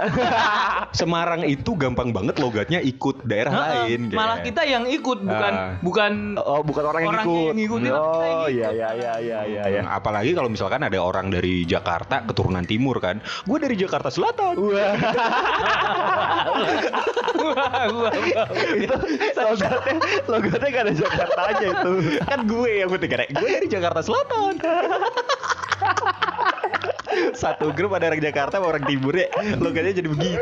Semarang 1.00 1.44
itu 1.44 1.72
gampang 1.76 2.10
banget 2.10 2.38
logatnya 2.38 2.80
ikut 2.80 3.24
daerah 3.24 3.52
lain. 3.54 4.10
kayak. 4.10 4.16
Malah 4.16 4.38
kita 4.42 4.62
yang 4.64 4.86
ikut 4.88 5.20
bukan 5.22 5.54
Ah. 5.56 5.72
bukan 5.80 6.12
Oh, 6.38 6.62
bukan 6.62 6.84
orang 6.86 7.02
yang 7.04 7.16
ngikut. 7.16 7.46
yang 7.46 7.58
ngikutin, 7.58 7.92
Oh, 7.92 8.48
iya 8.48 8.70
iya 8.72 8.90
iya 8.94 9.14
iya 9.18 9.40
iya 9.44 9.64
ya. 9.70 9.82
Nah, 9.82 9.98
apalagi 9.98 10.32
kalau 10.32 10.48
misalkan 10.48 10.82
ada 10.82 10.98
orang 10.98 11.28
dari 11.28 11.64
Jakarta 11.64 12.24
keturunan 12.24 12.64
timur 12.64 12.98
kan 12.98 13.18
gue 13.20 13.58
dari 13.58 13.76
Jakarta 13.76 14.08
Selatan 14.16 14.56
Wah, 14.56 14.96
wah, 17.36 18.16
wah. 18.16 18.48
itu 18.80 18.96
logatnya 19.36 20.00
logatnya 20.32 20.70
gak 20.72 20.84
ada 20.88 20.94
Jakartanya 20.96 21.68
itu. 21.76 21.92
kan 22.24 22.40
gue 22.48 22.72
yang 22.80 22.90
penting 22.96 23.10
kan 23.12 23.20
gue 23.28 23.50
dari 23.60 23.68
Jakarta 23.68 24.00
Selatan 24.00 24.56
satu 27.34 27.72
grup 27.72 27.96
ada 27.96 28.12
orang 28.12 28.22
Jakarta 28.22 28.58
sama 28.60 28.68
orang 28.72 28.84
timur 28.86 29.14
ya 29.16 29.28
logatnya 29.58 30.02
jadi 30.02 30.10
begitu 30.12 30.42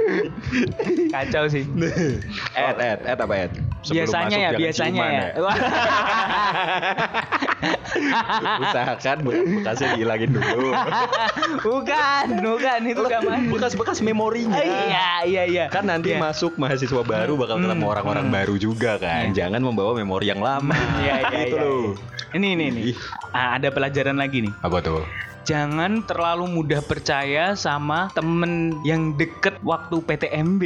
Kacau 1.14 1.46
sih. 1.46 1.64
Ed, 2.58 2.78
Ed, 2.82 3.00
Ed 3.06 3.20
apa 3.22 3.34
Ed? 3.38 3.54
Sebelum 3.86 4.08
biasanya 4.10 4.38
masuk 4.38 4.42
ya, 4.42 4.50
biasanya 4.58 5.04
ya. 5.06 5.26
Wah. 5.38 5.58
Usahakan 8.64 9.18
bekasnya 9.24 9.88
dihilangin 9.96 10.30
dulu. 10.34 10.70
bukan, 11.62 12.26
bukan 12.42 12.80
itu 12.90 13.02
gak 13.06 13.22
main. 13.28 13.46
Bekas-bekas 13.54 14.00
memorinya. 14.02 14.58
Iya, 14.58 15.10
iya, 15.28 15.44
iya. 15.46 15.66
Kan 15.70 15.86
nanti 15.86 16.16
Iya. 16.16 16.22
masuk 16.22 16.58
mahasiswa 16.58 17.02
baru 17.06 17.38
bakal 17.38 17.62
ketemu 17.62 17.86
orang-orang 17.86 18.26
baru 18.34 18.56
juga 18.58 18.98
kan. 18.98 19.32
Jangan 19.34 19.62
membawa 19.62 19.94
memori 19.98 20.30
yang 20.34 20.42
lama. 20.42 20.76
Iya, 21.04 21.16
iya, 21.30 21.40
Itu 21.48 21.58
iya, 21.58 21.64
loh. 21.64 21.88
Ini, 22.34 22.48
ini, 22.58 22.64
ini. 22.74 22.82
Ih. 22.94 22.98
Ah, 23.30 23.62
ada 23.62 23.70
pelajaran 23.70 24.18
lagi 24.18 24.50
nih. 24.50 24.54
Apa 24.66 24.82
tuh? 24.82 25.06
Jangan 25.44 26.04
terlalu 26.04 26.48
mudah 26.50 26.80
percaya 26.80 27.52
sama 27.54 28.08
temen 28.12 28.54
yang 28.82 29.12
deket 29.14 29.60
waktu 29.60 30.00
PTMB. 30.00 30.64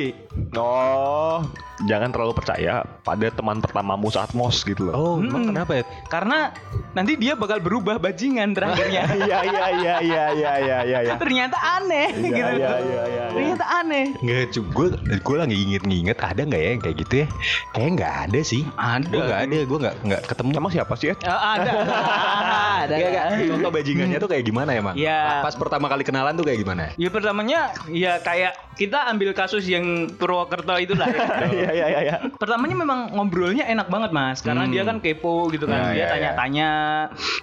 Oh, 0.54 1.42
jangan 1.84 2.10
terlalu 2.10 2.34
percaya 2.34 2.86
pada 3.02 3.28
teman 3.28 3.58
pertamamu 3.58 4.06
saat 4.08 4.32
mos 4.32 4.62
gitu 4.62 4.86
loh. 4.86 4.94
Oh, 4.94 5.13
Hmm. 5.18 5.26
emang 5.28 5.44
kenapa 5.48 5.72
ya? 5.74 5.84
Karena 6.06 6.54
nanti 6.94 7.18
dia 7.18 7.34
bakal 7.34 7.58
berubah 7.58 7.98
bajingan 7.98 8.54
terakhirnya. 8.54 9.02
Iya 9.18 9.40
iya 9.44 9.66
iya 9.66 9.68
iya 9.68 9.96
iya 9.98 10.26
iya 10.30 10.78
iya. 10.86 11.00
iya. 11.04 11.13
Ternyata 11.18 11.58
aneh 11.58 12.08
Iya, 12.13 12.22
gitu. 12.22 12.38
iya, 12.38 12.54
iya, 12.54 12.74
iya, 12.78 13.04
iya. 13.10 13.24
Ternyata 13.34 13.66
aneh. 13.76 14.06
Nggak, 14.16 14.42
gue 14.54 14.88
gue 15.18 15.36
lagi 15.36 15.56
inget-nginget 15.58 16.18
ada 16.18 16.42
nggak 16.44 16.62
ya 16.62 16.70
yang 16.70 16.82
kayak 16.82 16.98
gitu 17.02 17.13
ya? 17.18 17.28
Kayaknya 17.74 17.92
nggak 17.98 18.13
ada 18.24 18.40
sih. 18.42 18.62
Ada. 18.74 19.10
Gue 19.10 19.22
nggak 19.26 19.42
ada, 19.42 19.58
gue 19.60 19.78
nggak 19.82 19.96
nggak 20.06 20.22
ketemu. 20.30 20.50
Emang 20.56 20.72
siapa 20.72 20.94
sih 20.96 21.08
ya? 21.10 21.16
Eh, 21.18 21.30
ada. 21.34 21.72
ada. 22.86 22.94
Nggak, 22.94 23.10
nggak. 23.10 23.26
Contoh 23.52 23.72
bajingannya 23.74 24.18
tuh 24.18 24.30
kayak 24.30 24.46
gimana 24.46 24.66
emang? 24.73 24.95
Ya. 24.97 25.39
Pas 25.39 25.53
pertama 25.53 25.88
kali 25.88 26.03
kenalan 26.03 26.36
tuh 26.36 26.43
kayak 26.43 26.60
gimana? 26.60 26.91
Ya 26.95 27.08
pertamanya 27.08 27.60
ya 27.88 28.19
kayak 28.19 28.56
kita 28.75 29.08
ambil 29.08 29.32
kasus 29.32 29.65
yang 29.65 30.10
Purwokerto 30.15 30.75
itulah 30.77 31.08
ya. 31.08 31.19
Iya 31.58 31.69
iya 31.71 31.86
iya. 31.88 31.99
iya. 32.01 32.15
Pertamanya 32.36 32.75
memang 32.75 33.13
ngobrolnya 33.13 33.65
enak 33.65 33.88
banget 33.88 34.12
mas, 34.12 34.39
karena 34.41 34.65
Hmm. 34.65 34.73
dia 34.73 34.84
kan 34.84 34.97
kepo 34.99 35.47
gitu 35.49 35.63
kan, 35.63 35.91
Ya, 35.91 35.93
dia 35.93 36.01
ya, 36.01 36.08
tanya-tanya, 36.12 36.69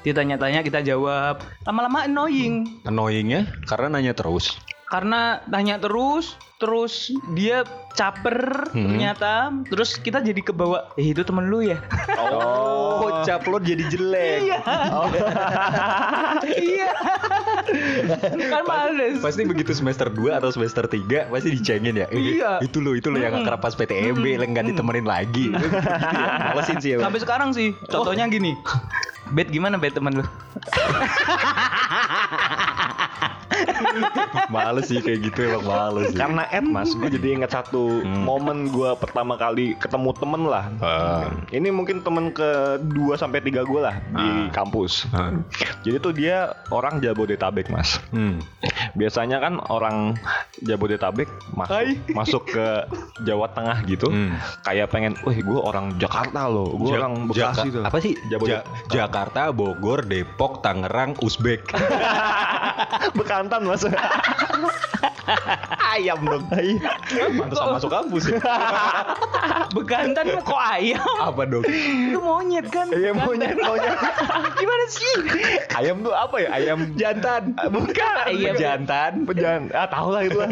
dia 0.02 0.12
tanya-tanya 0.12 0.60
kita 0.60 0.80
jawab, 0.80 1.40
lama-lama 1.64 2.04
annoying, 2.04 2.66
Annoyingnya 2.84 3.48
karena 3.64 3.86
nanya 3.90 4.12
terus. 4.12 4.54
Karena 4.94 5.42
tanya 5.50 5.74
terus, 5.76 6.38
terus 6.56 7.10
dia 7.34 7.66
caper 7.94 8.70
Hmm. 8.70 8.86
ternyata, 8.86 9.50
terus 9.66 9.98
kita 9.98 10.18
jadi 10.18 10.38
kebawa, 10.38 10.94
eh 10.94 11.10
itu 11.10 11.20
temen 11.20 11.46
lu 11.46 11.66
ya? 11.66 11.82
Oh, 12.30 13.10
cap 13.26 13.42
lo 13.42 13.58
jadi 13.58 13.82
jelek. 13.90 14.38
Iya. 14.46 14.58
iya. 16.46 16.90
kan 18.48 18.62
males. 18.62 19.18
Pasti 19.18 19.42
begitu 19.42 19.74
semester 19.74 20.06
2 20.06 20.30
atau 20.30 20.48
semester 20.48 20.86
3 20.86 21.26
pasti 21.26 21.48
dicengin 21.50 21.94
ya. 21.96 22.06
Eh, 22.08 22.38
Iya. 22.38 22.62
Itu 22.62 22.78
lo, 22.78 22.94
itu 22.94 23.10
lo 23.10 23.18
yang 23.18 23.34
Mm-mm. 23.34 23.46
kerap 23.46 23.58
pas 23.58 23.74
PTMB 23.74 24.22
yang 24.22 24.46
nggak 24.46 24.66
ditemenin 24.70 25.04
lagi. 25.04 25.50
Gitu 25.50 25.66
ya. 25.74 26.54
Malesin 26.54 26.78
sih 26.78 26.90
ya. 26.94 26.96
Sampai 27.02 27.18
sekarang 27.18 27.50
sih, 27.50 27.74
contohnya 27.90 28.30
gini. 28.30 28.54
Bet 29.34 29.50
gimana 29.50 29.74
bet 29.74 29.98
temen 29.98 30.20
lu? 30.20 30.24
Males 34.46 34.86
sih 34.86 34.98
kayak 34.98 35.20
gitu 35.24 35.38
emang 35.46 35.64
males 35.64 36.10
sih. 36.10 36.18
Karena 36.18 36.44
Ed 36.48 36.64
mas, 36.64 36.90
gue 36.90 37.08
jadi 37.08 37.28
ingat 37.34 37.50
satu 37.52 38.00
Hmm. 38.00 38.22
momen 38.22 38.68
gue 38.68 38.90
pertama 38.96 39.34
kali 39.34 39.74
ketemu 39.76 40.10
temen 40.14 40.42
lah. 40.44 40.64
Ah. 40.78 41.28
Ini 41.48 41.68
mungkin 41.68 42.00
temen 42.00 42.30
ke 42.30 42.50
2 42.82 43.14
sampai 43.14 43.40
tiga 43.40 43.62
gue 43.62 43.80
lah 43.80 43.96
di 44.10 44.26
Ah. 44.26 44.48
kampus. 44.50 45.06
Ah. 45.10 45.32
Jadi 45.82 45.96
tuh 45.98 46.12
dia 46.12 46.36
orang 46.68 46.98
Jabodetabek 46.98 47.68
mas. 47.68 48.00
Hmm. 48.10 48.40
Biasanya 48.94 49.38
kan 49.38 49.60
orang 49.68 50.14
Jabodetabek 50.60 51.26
masuk 51.52 51.74
masuk 52.14 52.42
ke 52.48 52.66
Jawa 53.22 53.50
Tengah 53.50 53.82
gitu, 53.84 54.08
Hmm. 54.08 54.34
kayak 54.62 54.88
pengen, 54.88 55.14
wih 55.22 55.38
gue 55.38 55.60
orang 55.60 55.94
Jakarta 55.96 56.46
loh, 56.46 56.72
gue 56.72 56.88
Ja- 56.88 56.98
orang 56.98 57.14
Bekasi 57.26 57.68
Jaka- 57.68 57.74
tuh. 57.74 57.82
Apa 57.84 57.98
sih? 58.00 58.12
Jabodet- 58.26 58.64
Ja- 58.90 59.06
Jakarta, 59.06 59.50
Bogor, 59.50 60.02
Depok, 60.02 60.60
Tangerang, 60.60 61.14
Uzbek. 61.20 61.62
Bekantan 63.14 63.53
mas. 63.62 63.84
Ayam 65.94 66.18
dong. 66.26 66.42
Pantesan 67.38 67.66
masuk 67.70 67.90
kampus 67.90 68.24
ya. 68.26 68.38
Bekantan 69.76 70.26
kok 70.42 70.58
ayam? 70.58 71.00
Apa 71.22 71.46
dong? 71.46 71.62
Itu 71.64 72.18
monyet 72.18 72.66
kan? 72.68 72.90
Iya 72.90 73.14
monyet 73.14 73.54
monyet. 73.56 73.94
Gimana 74.58 74.84
sih? 74.90 75.14
Ayam 75.70 76.02
tuh 76.02 76.10
apa 76.10 76.36
ya? 76.42 76.48
Ayam 76.50 76.78
Jantan. 76.98 77.54
bukan. 77.70 78.24
Iya, 78.34 78.52
Jantan. 78.58 79.22
Pejan, 79.24 79.70
ah 79.70 79.86
tahu 79.86 80.08
lah 80.12 80.22
itu 80.26 80.38
lah. 80.38 80.50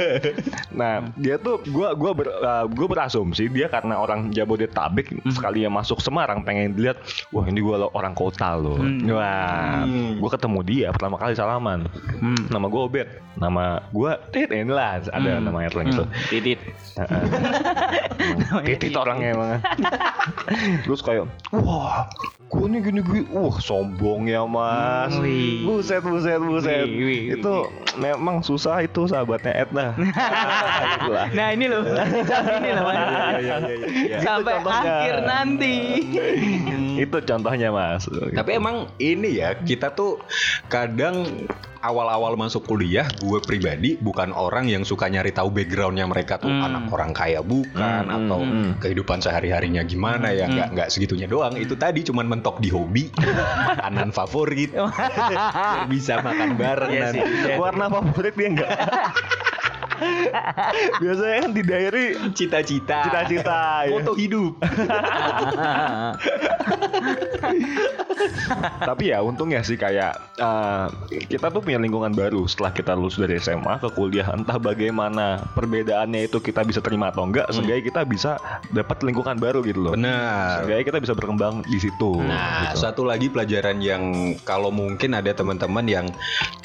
Nah 0.72 0.94
dia 1.18 1.36
tuh 1.36 1.58
gua 1.68 1.92
gua 1.92 2.12
ber, 2.14 2.26
uh, 2.30 2.64
gua 2.70 2.86
berasumsi 2.88 3.50
dia 3.50 3.66
karena 3.66 3.98
orang 3.98 4.30
Jabodetabek 4.30 5.10
sekali 5.28 5.66
yang 5.66 5.74
masuk 5.74 5.98
Semarang 5.98 6.46
pengen 6.46 6.74
dilihat 6.74 7.02
wah 7.34 7.44
ini 7.44 7.58
gua 7.60 7.86
lo- 7.86 7.92
orang 7.92 8.14
kota 8.14 8.54
loh. 8.54 8.78
Hmm. 8.78 9.10
Wah, 9.10 9.84
gua 10.18 10.30
ketemu 10.30 10.58
dia 10.62 10.88
pertama 10.94 11.18
kali 11.18 11.34
salaman. 11.34 11.84
Hmm. 12.22 12.38
Nama 12.48 12.66
gua 12.70 12.81
Obet, 12.82 13.08
nama 13.34 13.78
gua 13.90 14.18
Tit 14.28 14.48
inilah 14.48 15.02
ada 15.04 15.30
Hmm. 15.32 15.44
nama 15.44 15.58
Erlang 15.62 15.88
itu. 15.88 16.04
Titit. 16.28 16.58
Heeh. 16.92 17.22
Emang 18.42 18.64
Titit 18.64 18.92
orangnya 18.92 19.28
emang. 19.32 19.50
Terus 20.84 21.00
kayak 21.00 21.24
wah 21.50 22.06
gue 22.52 22.68
nih 22.68 22.80
gini 22.84 23.00
gini 23.00 23.24
wah 23.32 23.56
sombong 23.56 24.28
ya 24.28 24.44
mas 24.44 25.08
Wih. 25.16 25.64
buset 25.64 26.04
buset 26.04 26.36
buset 26.36 26.84
Wih, 26.84 27.00
wih, 27.00 27.22
itu 27.32 27.54
memang 27.96 28.44
susah 28.44 28.84
itu 28.84 29.08
sahabatnya 29.08 29.56
Edna. 29.56 29.96
Nah 31.32 31.48
ini 31.50 31.64
loh, 31.64 31.80
ini 32.60 32.70
loh. 32.72 32.84
Iya, 32.92 33.36
iya, 33.40 33.56
iya. 33.88 34.16
Sampai 34.20 34.60
akhir 34.60 35.24
nanti. 35.24 35.74
Itu 36.96 37.16
contohnya 37.22 37.68
mas 37.68 38.04
Tapi 38.08 38.50
emang 38.52 38.90
ini 38.96 39.38
ya, 39.38 39.54
kita 39.54 39.90
tuh 39.90 40.20
kadang 40.66 41.46
awal-awal 41.78 42.36
masuk 42.36 42.62
kuliah, 42.64 43.10
gue 43.18 43.42
pribadi 43.42 43.98
bukan 43.98 44.30
orang 44.30 44.66
yang 44.66 44.82
suka 44.82 45.06
nyari 45.06 45.30
tahu 45.30 45.50
backgroundnya 45.50 46.06
mereka 46.06 46.38
tuh 46.38 46.46
Hmm. 46.46 46.62
anak 46.62 46.84
orang 46.88 47.10
kaya 47.10 47.42
bukan 47.42 48.06
Hmm, 48.06 48.16
atau 48.22 48.38
hmm, 48.38 48.52
hmm. 48.52 48.72
kehidupan 48.78 49.18
sehari-harinya 49.18 49.82
gimana 49.82 50.30
ya, 50.30 50.46
Hmm. 50.46 50.54
nggak 50.54 50.68
nggak 50.72 50.88
segitunya 50.88 51.26
doang. 51.26 51.54
Itu 51.54 51.74
tadi 51.74 52.02
cuman 52.02 52.28
mentok 52.28 52.58
di 52.58 52.70
hobi, 52.70 53.10
makanan 53.10 54.10
favorit, 54.10 54.70
bisa 55.92 56.20
makan 56.20 56.54
bareng 56.54 56.90
Iya. 56.92 57.08
Iya. 57.18 57.54
warna 57.56 57.90
favorit 57.90 58.34
dia 58.34 58.48
enggak 58.48 58.70
biasanya 61.02 61.36
kan 61.48 61.50
di 61.54 61.62
diary 61.62 62.06
cita-cita, 62.34 63.06
cita-cita 63.08 63.86
ya. 63.86 63.92
foto 63.92 64.12
hidup. 64.18 64.52
Tapi 68.82 69.14
ya 69.14 69.22
untungnya 69.22 69.62
sih 69.62 69.78
kayak 69.78 70.12
eh, 70.38 70.86
kita 71.26 71.50
tuh 71.50 71.62
punya 71.62 71.78
lingkungan 71.78 72.12
baru 72.14 72.46
setelah 72.46 72.72
kita 72.74 72.92
lulus 72.94 73.18
dari 73.18 73.38
SMA 73.38 73.78
ke 73.78 73.88
kuliah 73.94 74.28
entah 74.32 74.58
bagaimana 74.58 75.42
perbedaannya 75.54 76.26
itu 76.30 76.38
kita 76.42 76.66
bisa 76.66 76.80
terima 76.82 77.10
atau 77.10 77.26
enggak, 77.26 77.50
seenggaknya 77.50 77.84
kita 77.86 78.02
bisa 78.06 78.30
dapat 78.70 79.02
lingkungan 79.06 79.38
baru 79.38 79.62
gitu 79.66 79.80
loh. 79.82 79.92
Benar. 79.94 80.62
Seenggaknya 80.62 80.84
kita 80.88 80.98
bisa 81.02 81.14
berkembang 81.14 81.62
di 81.66 81.78
situ. 81.78 82.18
Nah, 82.22 82.72
gitu. 82.72 82.82
satu 82.82 83.02
lagi 83.06 83.30
pelajaran 83.30 83.78
yang 83.78 84.34
kalau 84.42 84.72
mungkin 84.72 85.14
ada 85.14 85.30
teman-teman 85.32 85.86
yang 85.86 86.06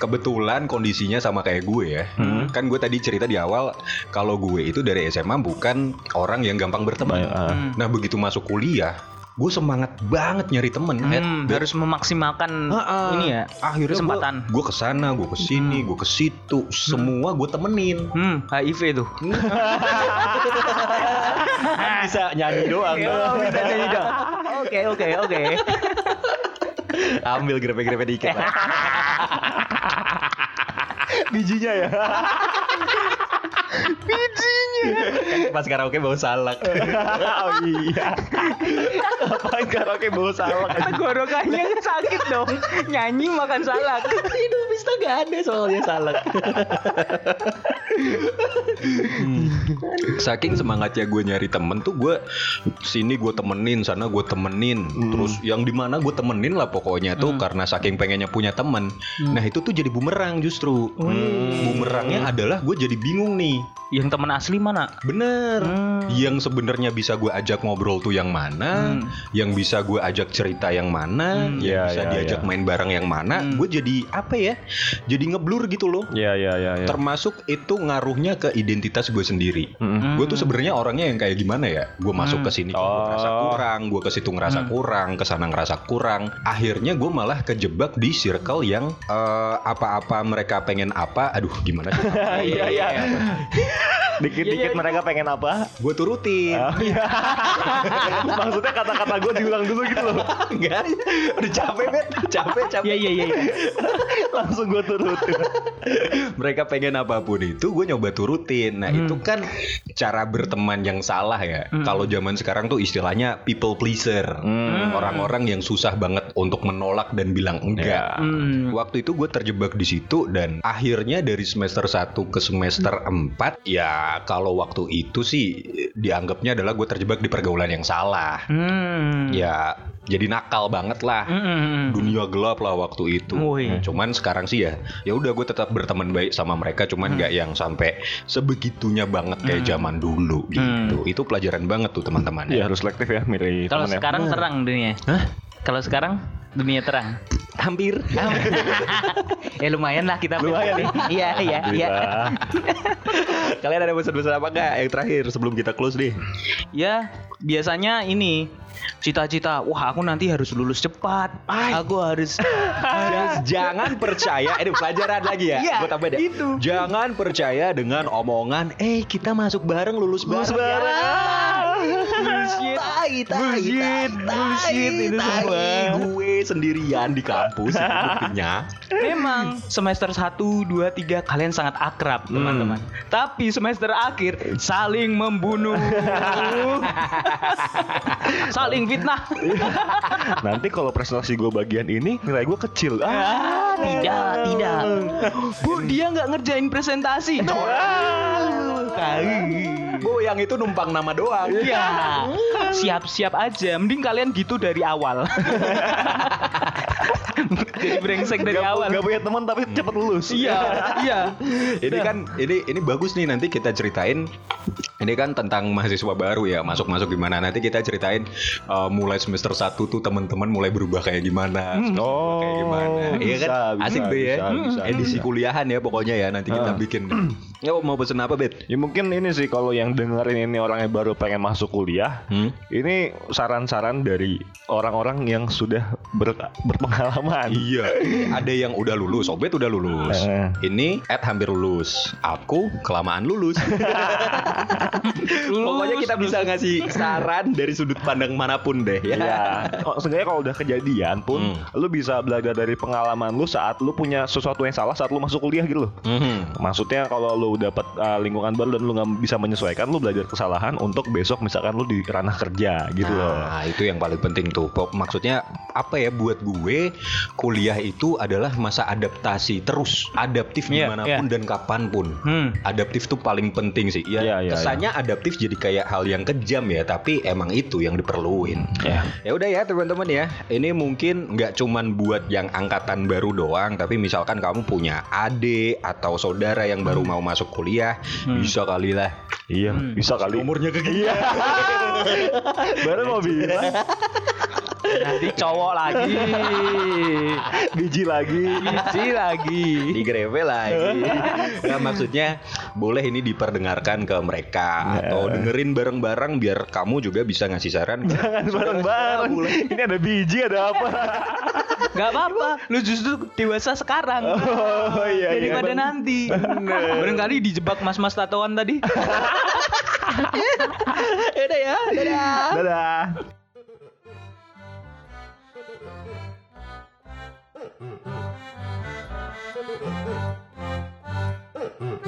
kebetulan 0.02 0.66
kondisinya 0.66 1.22
sama 1.22 1.44
kayak 1.46 1.68
gue 1.68 1.86
ya. 2.02 2.04
Hmm. 2.18 2.50
Kan 2.50 2.72
gue 2.72 2.80
tadi 2.80 2.98
cerita 2.98 3.27
di 3.28 3.36
awal 3.36 3.76
kalau 4.10 4.36
gue 4.36 4.64
itu 4.66 4.80
dari 4.80 5.06
SMA 5.08 5.36
bukan 5.38 5.92
orang 6.14 6.42
yang 6.42 6.56
gampang 6.56 6.82
berteman. 6.82 7.22
Banyak, 7.22 7.32
ah. 7.32 7.52
Hmm. 7.52 7.72
Nah, 7.76 7.88
begitu 7.88 8.16
masuk 8.16 8.48
kuliah, 8.48 8.96
gue 9.36 9.48
semangat 9.48 9.92
banget 10.08 10.50
nyari 10.50 10.68
temen. 10.68 10.98
Ed. 11.08 11.22
Hmm, 11.22 11.46
harus 11.46 11.72
memaksimalkan 11.72 12.52
Ah, 12.70 12.80
ah. 12.80 13.10
ini 13.14 13.26
ya 13.30 13.44
Akhirnya 13.60 13.94
kesempatan. 13.94 14.36
gue 14.48 14.64
ke 14.64 14.72
sana, 14.72 15.14
gue 15.14 15.28
ke 15.28 15.38
sini, 15.38 15.84
gue 15.84 15.94
ke 15.94 16.04
situ, 16.04 16.66
semua 16.70 17.32
gue 17.32 17.48
temenin. 17.48 18.08
Hmm, 18.10 18.38
HIV 18.48 18.82
tuh. 18.98 19.08
bisa 22.02 22.32
nyanyi 22.34 22.64
doang. 22.68 22.98
Oh, 23.04 23.36
bisa 23.38 23.60
nyanyi 23.60 23.88
dong. 23.90 24.10
Oke, 24.68 24.80
oke, 24.86 25.08
oke. 25.22 25.42
Ambil 27.22 27.56
grepe-grepe 27.58 28.04
dikit. 28.06 28.34
lah. 28.34 28.50
Bijinya 31.32 31.72
ya. 31.78 31.88
Kan 33.88 35.52
pas 35.56 35.66
karaoke 35.66 35.98
bawa 35.98 36.18
salak. 36.20 36.60
oh 37.44 37.52
iya. 37.64 38.14
Apaan 39.24 39.66
karaoke 39.72 40.12
bawa 40.12 40.32
salak? 40.36 40.76
Tenggorokannya 40.76 41.64
sakit 41.80 42.22
dong. 42.28 42.52
Nyanyi 42.92 43.32
makan 43.32 43.64
salak. 43.64 44.04
Itu 44.78 44.94
bisa 44.94 45.02
gak 45.02 45.16
ada 45.26 45.38
soalnya 45.42 45.82
salak. 45.82 46.18
Saking 50.22 50.54
semangatnya 50.54 51.10
gue 51.10 51.22
nyari 51.26 51.50
temen 51.50 51.82
tuh 51.82 51.98
gue 51.98 52.16
sini 52.86 53.18
gue 53.18 53.34
temenin, 53.34 53.82
sana 53.82 54.06
gue 54.06 54.22
temenin, 54.22 54.86
terus 55.10 55.42
yang 55.42 55.66
di 55.66 55.74
mana 55.74 55.98
gue 55.98 56.14
temenin 56.14 56.54
lah 56.54 56.70
pokoknya 56.70 57.18
tuh 57.18 57.36
karena 57.36 57.66
saking 57.66 57.98
pengennya 57.98 58.30
punya 58.30 58.54
temen. 58.54 58.94
Nah 59.20 59.42
itu 59.42 59.60
tuh 59.60 59.74
jadi 59.74 59.90
bumerang 59.90 60.40
justru. 60.40 60.94
Bumerangnya 61.66 62.30
adalah 62.30 62.62
gue 62.62 62.76
jadi 62.78 62.94
bingung 62.94 63.34
nih. 63.36 63.60
Yang 63.88 64.20
teman 64.20 64.36
asli 64.36 64.60
mana? 64.60 64.92
Bener. 65.00 65.64
Hmm. 65.64 66.12
Yang 66.12 66.44
sebenarnya 66.44 66.92
bisa 66.92 67.16
gue 67.16 67.32
ajak 67.32 67.64
ngobrol 67.64 68.04
tuh 68.04 68.12
yang 68.12 68.36
mana, 68.36 69.00
Hmm. 69.00 69.08
yang 69.32 69.56
bisa 69.56 69.80
gue 69.80 69.96
ajak 70.04 70.36
cerita 70.36 70.76
yang 70.76 70.92
mana, 70.92 71.48
Hmm. 71.48 71.64
yang 71.64 71.88
Iya, 71.88 71.88
bisa 71.88 72.02
iya, 72.04 72.12
diajak 72.12 72.40
iya. 72.44 72.48
main 72.52 72.68
bareng 72.68 72.92
yang 72.92 73.08
mana, 73.08 73.48
Hmm. 73.48 73.56
gue 73.56 73.80
jadi 73.80 73.96
apa 74.12 74.36
ya? 74.36 74.60
Jadi 75.06 75.24
ngeblur 75.32 75.68
gitu 75.68 75.88
loh. 75.88 76.04
Iya 76.10 76.34
iya 76.34 76.54
iya. 76.56 76.72
iya. 76.80 76.88
Termasuk 76.88 77.46
itu 77.46 77.76
ngaruhnya 77.76 78.36
ke 78.36 78.52
identitas 78.54 79.08
gue 79.08 79.22
sendiri. 79.22 79.74
Mm-mm. 79.78 80.16
Gue 80.16 80.26
tuh 80.26 80.36
sebenarnya 80.36 80.74
orangnya 80.74 81.06
yang 81.06 81.18
kayak 81.18 81.36
gimana 81.36 81.66
ya? 81.66 81.84
Gue 81.98 82.12
masuk 82.12 82.40
Hmm. 82.40 82.46
ke 82.46 82.52
sini 82.52 82.72
kok 82.72 82.80
gue 82.80 83.04
ngerasa 83.08 83.30
Oh. 83.30 83.42
kurang, 83.50 83.80
gue 83.88 84.02
ke 84.02 84.10
situ 84.10 84.30
ngerasa 84.30 84.60
Hmm. 84.62 84.70
kurang, 84.70 85.10
ke 85.16 85.24
sana 85.24 85.46
ngerasa 85.46 85.76
kurang. 85.84 86.22
Akhirnya 86.44 86.94
gue 86.94 87.10
malah 87.10 87.42
kejebak 87.42 87.96
di 87.96 88.12
circle 88.12 88.62
yang 88.62 88.90
eh, 89.08 89.56
apa-apa 89.60 90.22
mereka 90.22 90.62
pengen 90.62 90.92
apa, 90.92 91.32
aduh 91.32 91.54
gimana 91.62 91.92
sih? 91.92 92.04
Iya 92.54 92.66
iya. 92.68 92.86
Dikit-dikit 94.18 94.58
Iya, 94.58 94.74
iya, 94.74 94.78
mereka 94.78 95.06
pengen 95.06 95.30
apa? 95.30 95.70
gue 95.78 95.94
turutin. 95.94 96.58
Oh, 96.58 96.74
iya. 96.82 97.06
Maksudnya 98.42 98.74
kata-kata 98.74 99.16
gue 99.22 99.34
diulang 99.38 99.62
dulu 99.62 99.86
gitu 99.86 100.02
loh. 100.04 100.26
Enggak, 100.50 100.90
udah 101.38 101.52
capek 101.54 101.86
bet, 101.94 102.06
capek 102.26 102.66
capek. 102.68 102.88
Iya, 102.88 102.96
iya, 102.98 103.10
iya. 103.14 103.26
iya. 103.30 103.54
Langsung 104.58 104.74
gue 104.74 104.82
turutin. 104.90 105.38
Mereka 106.42 106.66
pengen 106.66 106.98
apa 106.98 107.22
pun 107.22 107.38
itu, 107.38 107.70
gue 107.70 107.86
nyoba 107.86 108.10
turutin. 108.10 108.82
Nah 108.82 108.90
Hmm. 108.90 109.06
itu 109.06 109.22
kan 109.22 109.46
cara 109.94 110.26
berteman 110.26 110.82
yang 110.82 111.06
salah 111.06 111.38
ya. 111.38 111.70
Hmm. 111.70 111.86
Kalau 111.86 112.10
zaman 112.10 112.34
sekarang 112.34 112.66
tuh 112.66 112.82
istilahnya 112.82 113.46
people 113.46 113.78
pleaser, 113.78 114.26
Hmm. 114.42 114.98
orang-orang 114.98 115.46
yang 115.46 115.62
susah 115.62 115.94
banget 115.94 116.34
untuk 116.34 116.66
menolak 116.66 117.14
dan 117.14 117.38
bilang 117.38 117.62
enggak. 117.62 117.86
Ya. 117.86 118.18
Hmm. 118.18 118.74
Waktu 118.74 119.06
itu 119.06 119.14
gue 119.14 119.30
terjebak 119.30 119.78
di 119.78 119.86
situ 119.86 120.26
dan 120.26 120.58
akhirnya 120.66 121.22
dari 121.22 121.46
semester 121.46 121.86
1 121.86 122.34
ke 122.34 122.42
semester 122.42 123.06
4 123.06 123.62
ya 123.62 124.26
kalau 124.26 124.58
waktu 124.58 124.90
itu 124.90 125.22
sih 125.22 125.62
dianggapnya 125.94 126.58
adalah 126.58 126.74
gue 126.74 126.90
terjebak 126.90 127.22
di 127.22 127.30
pergaulan 127.30 127.70
yang 127.70 127.86
salah. 127.86 128.42
Hmm. 128.50 129.30
Ya 129.30 129.78
jadi 130.08 130.32
nakal 130.32 130.72
banget 130.72 131.04
lah. 131.04 131.28
Hmm. 131.28 131.92
Dunia 131.92 132.32
gelap 132.32 132.64
lah 132.64 132.80
waktu 132.80 133.20
itu. 133.20 133.36
Wih. 133.36 133.84
Cuman 133.84 134.16
sekarang 134.16 134.47
sih 134.48 134.66
ya, 134.66 134.80
ya 135.04 135.14
udah 135.14 135.36
gue 135.36 135.46
tetap 135.46 135.70
berteman 135.76 136.16
baik 136.16 136.32
sama 136.32 136.56
mereka, 136.56 136.88
cuman 136.88 137.20
nggak 137.20 137.32
yang 137.36 137.52
sampai 137.54 138.00
sebegitunya 138.26 139.04
banget 139.04 139.44
kayak 139.44 139.68
zaman 139.68 140.00
dulu 140.00 140.48
gitu. 140.50 141.04
Itu 141.04 141.22
pelajaran 141.28 141.68
banget 141.68 141.92
tuh 141.94 142.08
teman-teman. 142.08 142.48
Iya 142.48 142.66
harus 142.72 142.82
selektif 142.82 143.12
ya 143.12 143.22
milih 143.28 143.68
Kalau 143.68 143.86
ya. 143.86 144.00
sekarang 144.00 144.32
terang 144.32 144.64
dunia. 144.64 144.96
Kalau 145.68 145.84
sekarang 145.84 146.24
dunia 146.56 146.82
terang. 146.82 147.20
Hampir. 147.58 147.98
ya 149.64 149.68
lumayan 149.74 150.06
lah 150.06 150.22
kita. 150.22 150.38
Lumayan 150.42 150.78
nih. 150.78 150.88
Iya, 151.10 151.30
iya, 151.42 151.60
iya. 151.74 151.88
Kalian 153.66 153.82
ada 153.82 153.94
pesan-pesan 153.98 154.34
apa 154.38 154.48
nggak 154.54 154.72
yang 154.78 154.90
terakhir 154.94 155.24
sebelum 155.34 155.54
kita 155.58 155.74
close 155.74 155.98
deh? 155.98 156.14
Ya, 156.70 157.10
biasanya 157.42 158.06
ini 158.06 158.46
cita-cita, 159.00 159.62
wah 159.62 159.90
aku 159.90 160.02
nanti 160.02 160.28
harus 160.28 160.52
lulus 160.52 160.80
cepat. 160.80 161.30
Aku 161.48 161.98
harus 161.98 162.38
Ja- 163.08 163.40
jangan 163.42 163.96
percaya, 163.96 164.58
ini 164.58 164.72
pelajaran 164.72 165.22
lagi 165.22 165.46
ya. 165.50 165.60
Iya, 165.60 165.76
Gua 165.80 165.90
tambah 165.90 166.08
deh. 166.10 166.20
itu. 166.20 166.48
Jangan 166.60 167.14
percaya 167.14 167.72
dengan 167.72 168.06
omongan, 168.06 168.76
eh 168.78 169.04
kita 169.04 169.32
masuk 169.32 169.64
bareng 169.64 169.96
lulus 169.96 170.24
bareng. 170.24 170.50
bareng. 170.50 170.98
Ya. 170.98 171.47
Bullshit. 172.48 172.78
Tai, 172.80 173.14
tai, 173.28 173.38
Bullshit, 173.38 173.78
tai, 173.78 174.08
bullshit 174.08 174.92
tai, 174.92 175.08
itu 175.08 175.18
tai. 175.18 175.28
semua. 175.28 175.68
Gue 176.08 176.32
sendirian 176.48 177.10
di 177.12 177.22
kampus 177.24 177.76
buktinya. 177.76 178.54
Memang 178.88 179.60
semester 179.68 180.10
1, 180.10 180.40
2, 180.40 180.72
3 180.72 181.28
kalian 181.28 181.52
sangat 181.52 181.76
akrab, 181.78 182.26
teman-teman. 182.32 182.80
Tapi 183.12 183.52
semester 183.52 183.92
akhir 183.92 184.58
saling 184.58 185.14
membunuh. 185.16 185.76
saling 188.58 188.88
fitnah. 188.88 189.28
Nanti 190.44 190.68
kalau 190.72 190.92
presentasi 190.96 191.36
gue 191.36 191.52
bagian 191.52 191.88
ini 191.92 192.20
nilai 192.24 192.48
gue 192.48 192.58
kecil. 192.70 193.04
Ah, 193.04 193.76
tidak, 193.80 194.26
tidak. 194.52 194.80
Bu, 195.64 195.84
dia 195.86 196.12
nggak 196.12 196.28
ngerjain 196.32 196.68
presentasi. 196.72 197.44
Kali. 198.98 199.87
Bu, 199.98 200.20
yang 200.20 200.38
itu 200.38 200.56
numpang 200.56 200.90
nama 200.90 201.12
doang. 201.12 201.50
Iya. 201.50 201.86
Siap-siap 202.72 203.34
aja. 203.34 203.76
Mending 203.76 204.02
kalian 204.02 204.30
gitu 204.32 204.56
dari 204.56 204.82
awal. 204.82 205.24
Jadi 207.78 208.02
brengsek 208.02 208.42
dari 208.42 208.58
Gak, 208.58 208.66
awal. 208.66 208.90
gak 208.90 209.04
punya 209.06 209.20
teman 209.22 209.44
tapi 209.46 209.62
cepet 209.70 209.94
lulus. 209.94 210.34
Iya, 210.34 210.58
iya. 211.00 211.20
Ini 211.78 211.98
kan 212.02 212.26
ini 212.36 212.66
ini 212.66 212.80
bagus 212.82 213.14
nih 213.14 213.30
nanti 213.30 213.46
kita 213.48 213.70
ceritain 213.72 214.26
ini 214.98 215.14
kan 215.14 215.32
tentang 215.32 215.70
mahasiswa 215.70 216.12
baru 216.12 216.50
ya 216.50 216.66
masuk-masuk 216.66 217.14
gimana 217.14 217.38
nanti 217.38 217.62
kita 217.62 217.80
ceritain 217.80 218.26
uh, 218.66 218.90
mulai 218.90 219.16
semester 219.16 219.54
1 219.54 219.78
tuh 219.78 220.02
teman-teman 220.02 220.50
mulai 220.50 220.74
berubah 220.74 221.00
kayak 221.00 221.22
gimana 221.22 221.78
dua 221.94 222.02
Oh, 222.02 222.42
kayak 222.42 222.56
gimana 222.58 223.02
iya 223.22 223.36
kan 223.38 223.48
bisa, 223.48 223.58
bisa, 223.78 223.86
asik 223.86 224.04
deh 224.10 224.20
ya 224.20 224.36
bisa, 224.36 224.48
bisa, 224.50 224.82
edisi 224.84 225.16
bisa. 225.16 225.24
kuliahan 225.24 225.66
ya 225.70 225.80
pokoknya 225.80 226.16
ya 226.18 226.28
nanti 226.28 226.50
kita 226.50 226.66
Ah. 226.68 226.76
bikin 226.76 227.04
ya 227.60 227.74
mau 227.82 227.98
pesen 227.98 228.22
apa 228.22 228.38
bet 228.38 228.70
Ya 228.70 228.78
mungkin 228.78 229.10
ini 229.10 229.34
sih 229.34 229.50
kalau 229.50 229.74
yang 229.74 229.98
dengerin 229.98 230.46
ini 230.50 230.62
orang 230.62 230.86
yang 230.86 230.94
baru 230.94 231.18
pengen 231.18 231.42
masuk 231.42 231.74
kuliah, 231.74 232.22
Hmm? 232.30 232.54
ini 232.70 233.10
saran-saran 233.34 234.06
dari 234.06 234.38
orang-orang 234.70 235.26
yang 235.26 235.50
sudah 235.50 235.97
ber- 236.14 236.36
berpengalaman. 236.64 237.50
Iya, 237.68 237.86
ada 238.32 238.50
yang 238.50 238.72
udah 238.72 238.94
lulus, 238.94 239.28
Obet 239.28 239.52
udah 239.52 239.68
lulus. 239.68 240.16
Eh. 240.20 240.48
Ini 240.64 241.04
Ed 241.06 241.22
hampir 241.22 241.48
lulus. 241.48 242.14
Aku 242.22 242.70
kelamaan 242.82 243.26
lulus. 243.30 243.58
Pokoknya 245.48 245.96
kita 246.00 246.16
bisa 246.16 246.38
ngasih 246.44 246.76
saran 246.90 247.52
dari 247.52 247.74
sudut 247.74 247.98
pandang 248.00 248.34
mana 248.34 248.58
pun 248.58 248.82
deh 248.82 249.00
ya. 249.02 249.16
Iya. 249.18 249.42
Oh, 249.84 249.98
Seenggaknya 249.98 250.26
kalau 250.26 250.40
udah 250.42 250.56
kejadian 250.56 251.20
pun, 251.22 251.40
Hmm. 251.48 251.56
lu 251.74 251.88
bisa 251.88 252.20
belajar 252.20 252.52
dari 252.52 252.74
pengalaman 252.74 253.32
lu 253.32 253.46
saat 253.46 253.78
lu 253.78 253.92
punya 253.92 254.26
sesuatu 254.26 254.64
yang 254.64 254.74
salah 254.74 254.94
saat 254.94 255.10
lu 255.10 255.20
masuk 255.20 255.40
kuliah 255.40 255.64
gitu 255.64 255.88
loh. 255.88 255.92
Mhm. 256.04 256.58
Maksudnya 256.58 257.06
kalau 257.06 257.34
lu 257.34 257.56
dapat 257.56 257.86
uh, 257.96 258.18
lingkungan 258.18 258.54
baru 258.54 258.76
dan 258.76 258.84
lu 258.84 258.92
nggak 258.94 259.22
bisa 259.22 259.36
menyesuaikan, 259.36 259.88
lu 259.88 259.98
belajar 259.98 260.26
kesalahan 260.26 260.76
untuk 260.78 261.08
besok 261.10 261.40
misalkan 261.40 261.74
lu 261.74 261.84
di 261.84 262.02
ranah 262.04 262.34
kerja 262.34 262.90
gitu 262.92 263.10
loh. 263.10 263.38
Nah, 263.38 263.64
itu 263.64 263.86
yang 263.86 263.98
paling 263.98 264.18
penting 264.18 264.50
tuh. 264.50 264.68
Maksudnya 264.92 265.46
apa 265.72 265.97
ya 265.98 266.10
buat 266.10 266.40
gue 266.40 266.94
kuliah 267.36 267.78
itu 267.78 268.16
adalah 268.16 268.54
masa 268.56 268.86
adaptasi 268.86 269.62
terus, 269.62 270.08
adaptif 270.14 270.70
Iya, 270.70 270.88
di 270.88 270.92
mana 270.92 271.04
pun 271.06 271.26
iya. 271.28 271.32
dan 271.34 271.44
kapan 271.44 271.82
pun. 271.90 272.08
Hmm. 272.24 272.54
Adaptif 272.64 273.06
tuh 273.06 273.18
paling 273.18 273.52
penting 273.52 273.90
sih. 273.90 274.04
Ya, 274.06 274.22
Iya, 274.22 274.36
iya, 274.44 274.52
kesannya 274.54 274.90
adaptif 274.92 275.38
jadi 275.38 275.56
kayak 275.56 275.86
hal 275.88 276.04
yang 276.06 276.24
kejam 276.24 276.68
ya, 276.70 276.84
tapi 276.84 277.22
emang 277.24 277.50
itu 277.50 277.82
yang 277.82 277.96
diperluin. 277.96 278.64
Ya. 278.84 279.02
Ya 279.24 279.32
udah 279.34 279.48
ya 279.48 279.62
teman-teman 279.64 280.08
ya. 280.08 280.26
Ini 280.48 280.72
mungkin 280.72 281.34
nggak 281.34 281.58
cuman 281.58 281.96
buat 281.96 282.28
yang 282.28 282.48
angkatan 282.52 283.08
baru 283.08 283.34
doang, 283.34 283.76
tapi 283.76 283.98
misalkan 283.98 284.38
kamu 284.38 284.64
punya 284.64 285.04
adik 285.10 285.80
atau 285.82 286.16
saudara 286.16 286.64
yang 286.64 286.84
baru 286.84 287.02
mau 287.02 287.20
masuk 287.20 287.50
kuliah, 287.50 287.98
bisa 288.28 288.64
kali 288.64 288.92
lah. 288.94 289.12
Iya, 289.48 289.72
Hmm. 289.72 289.96
bisa 289.96 290.20
kali. 290.20 290.44
Umurnya 290.44 290.76
ke 290.76 290.84
Iya. 290.84 291.16
Baru 292.88 293.02
mau 293.08 293.22
bilang 293.24 293.72
Nanti 294.88 295.28
cowok 295.34 295.72
lagi. 295.74 296.14
biji 297.74 298.04
lagi. 298.04 298.44
Biji 298.48 299.06
lagi. 299.12 299.66
di 299.94 300.02
grepe 300.02 300.42
lagi. 300.42 301.04
Nah, 301.64 301.80
maksudnya 301.80 302.40
boleh 302.74 303.04
ini 303.04 303.20
diperdengarkan 303.22 304.04
ke 304.04 304.18
mereka 304.20 304.70
Ya. 304.98 305.10
atau 305.10 305.28
dengerin 305.28 305.72
bareng-bareng 305.72 306.38
biar 306.38 306.68
kamu 306.68 307.02
juga 307.02 307.22
bisa 307.22 307.46
ngasih 307.46 307.72
saran. 307.72 308.08
Jangan 308.08 308.46
bareng-bareng. 308.48 309.32
boleh. 309.32 309.52
Ini 309.68 309.82
ada 309.84 309.98
biji 309.98 310.40
ada 310.42 310.72
apa? 310.72 310.90
Gak 311.94 312.10
apa-apa. 312.10 312.50
Lu 312.68 312.80
justru 312.82 313.30
dewasa 313.34 313.74
sekarang. 313.74 314.24
Oh 314.38 315.06
iya 315.06 315.34
iya. 315.34 315.54
Daripada 315.54 315.74
nanti. 315.74 316.30
Barangkali 316.30 317.40
dijebak 317.40 317.82
mas-mas 317.82 318.14
tatoan 318.14 318.54
tadi. 318.54 318.82
Yaudah 321.38 321.60
ya, 321.60 321.76
dadah. 321.94 322.50
Dadah. 322.58 323.02
Thank 327.60 327.72
you. 331.82 332.07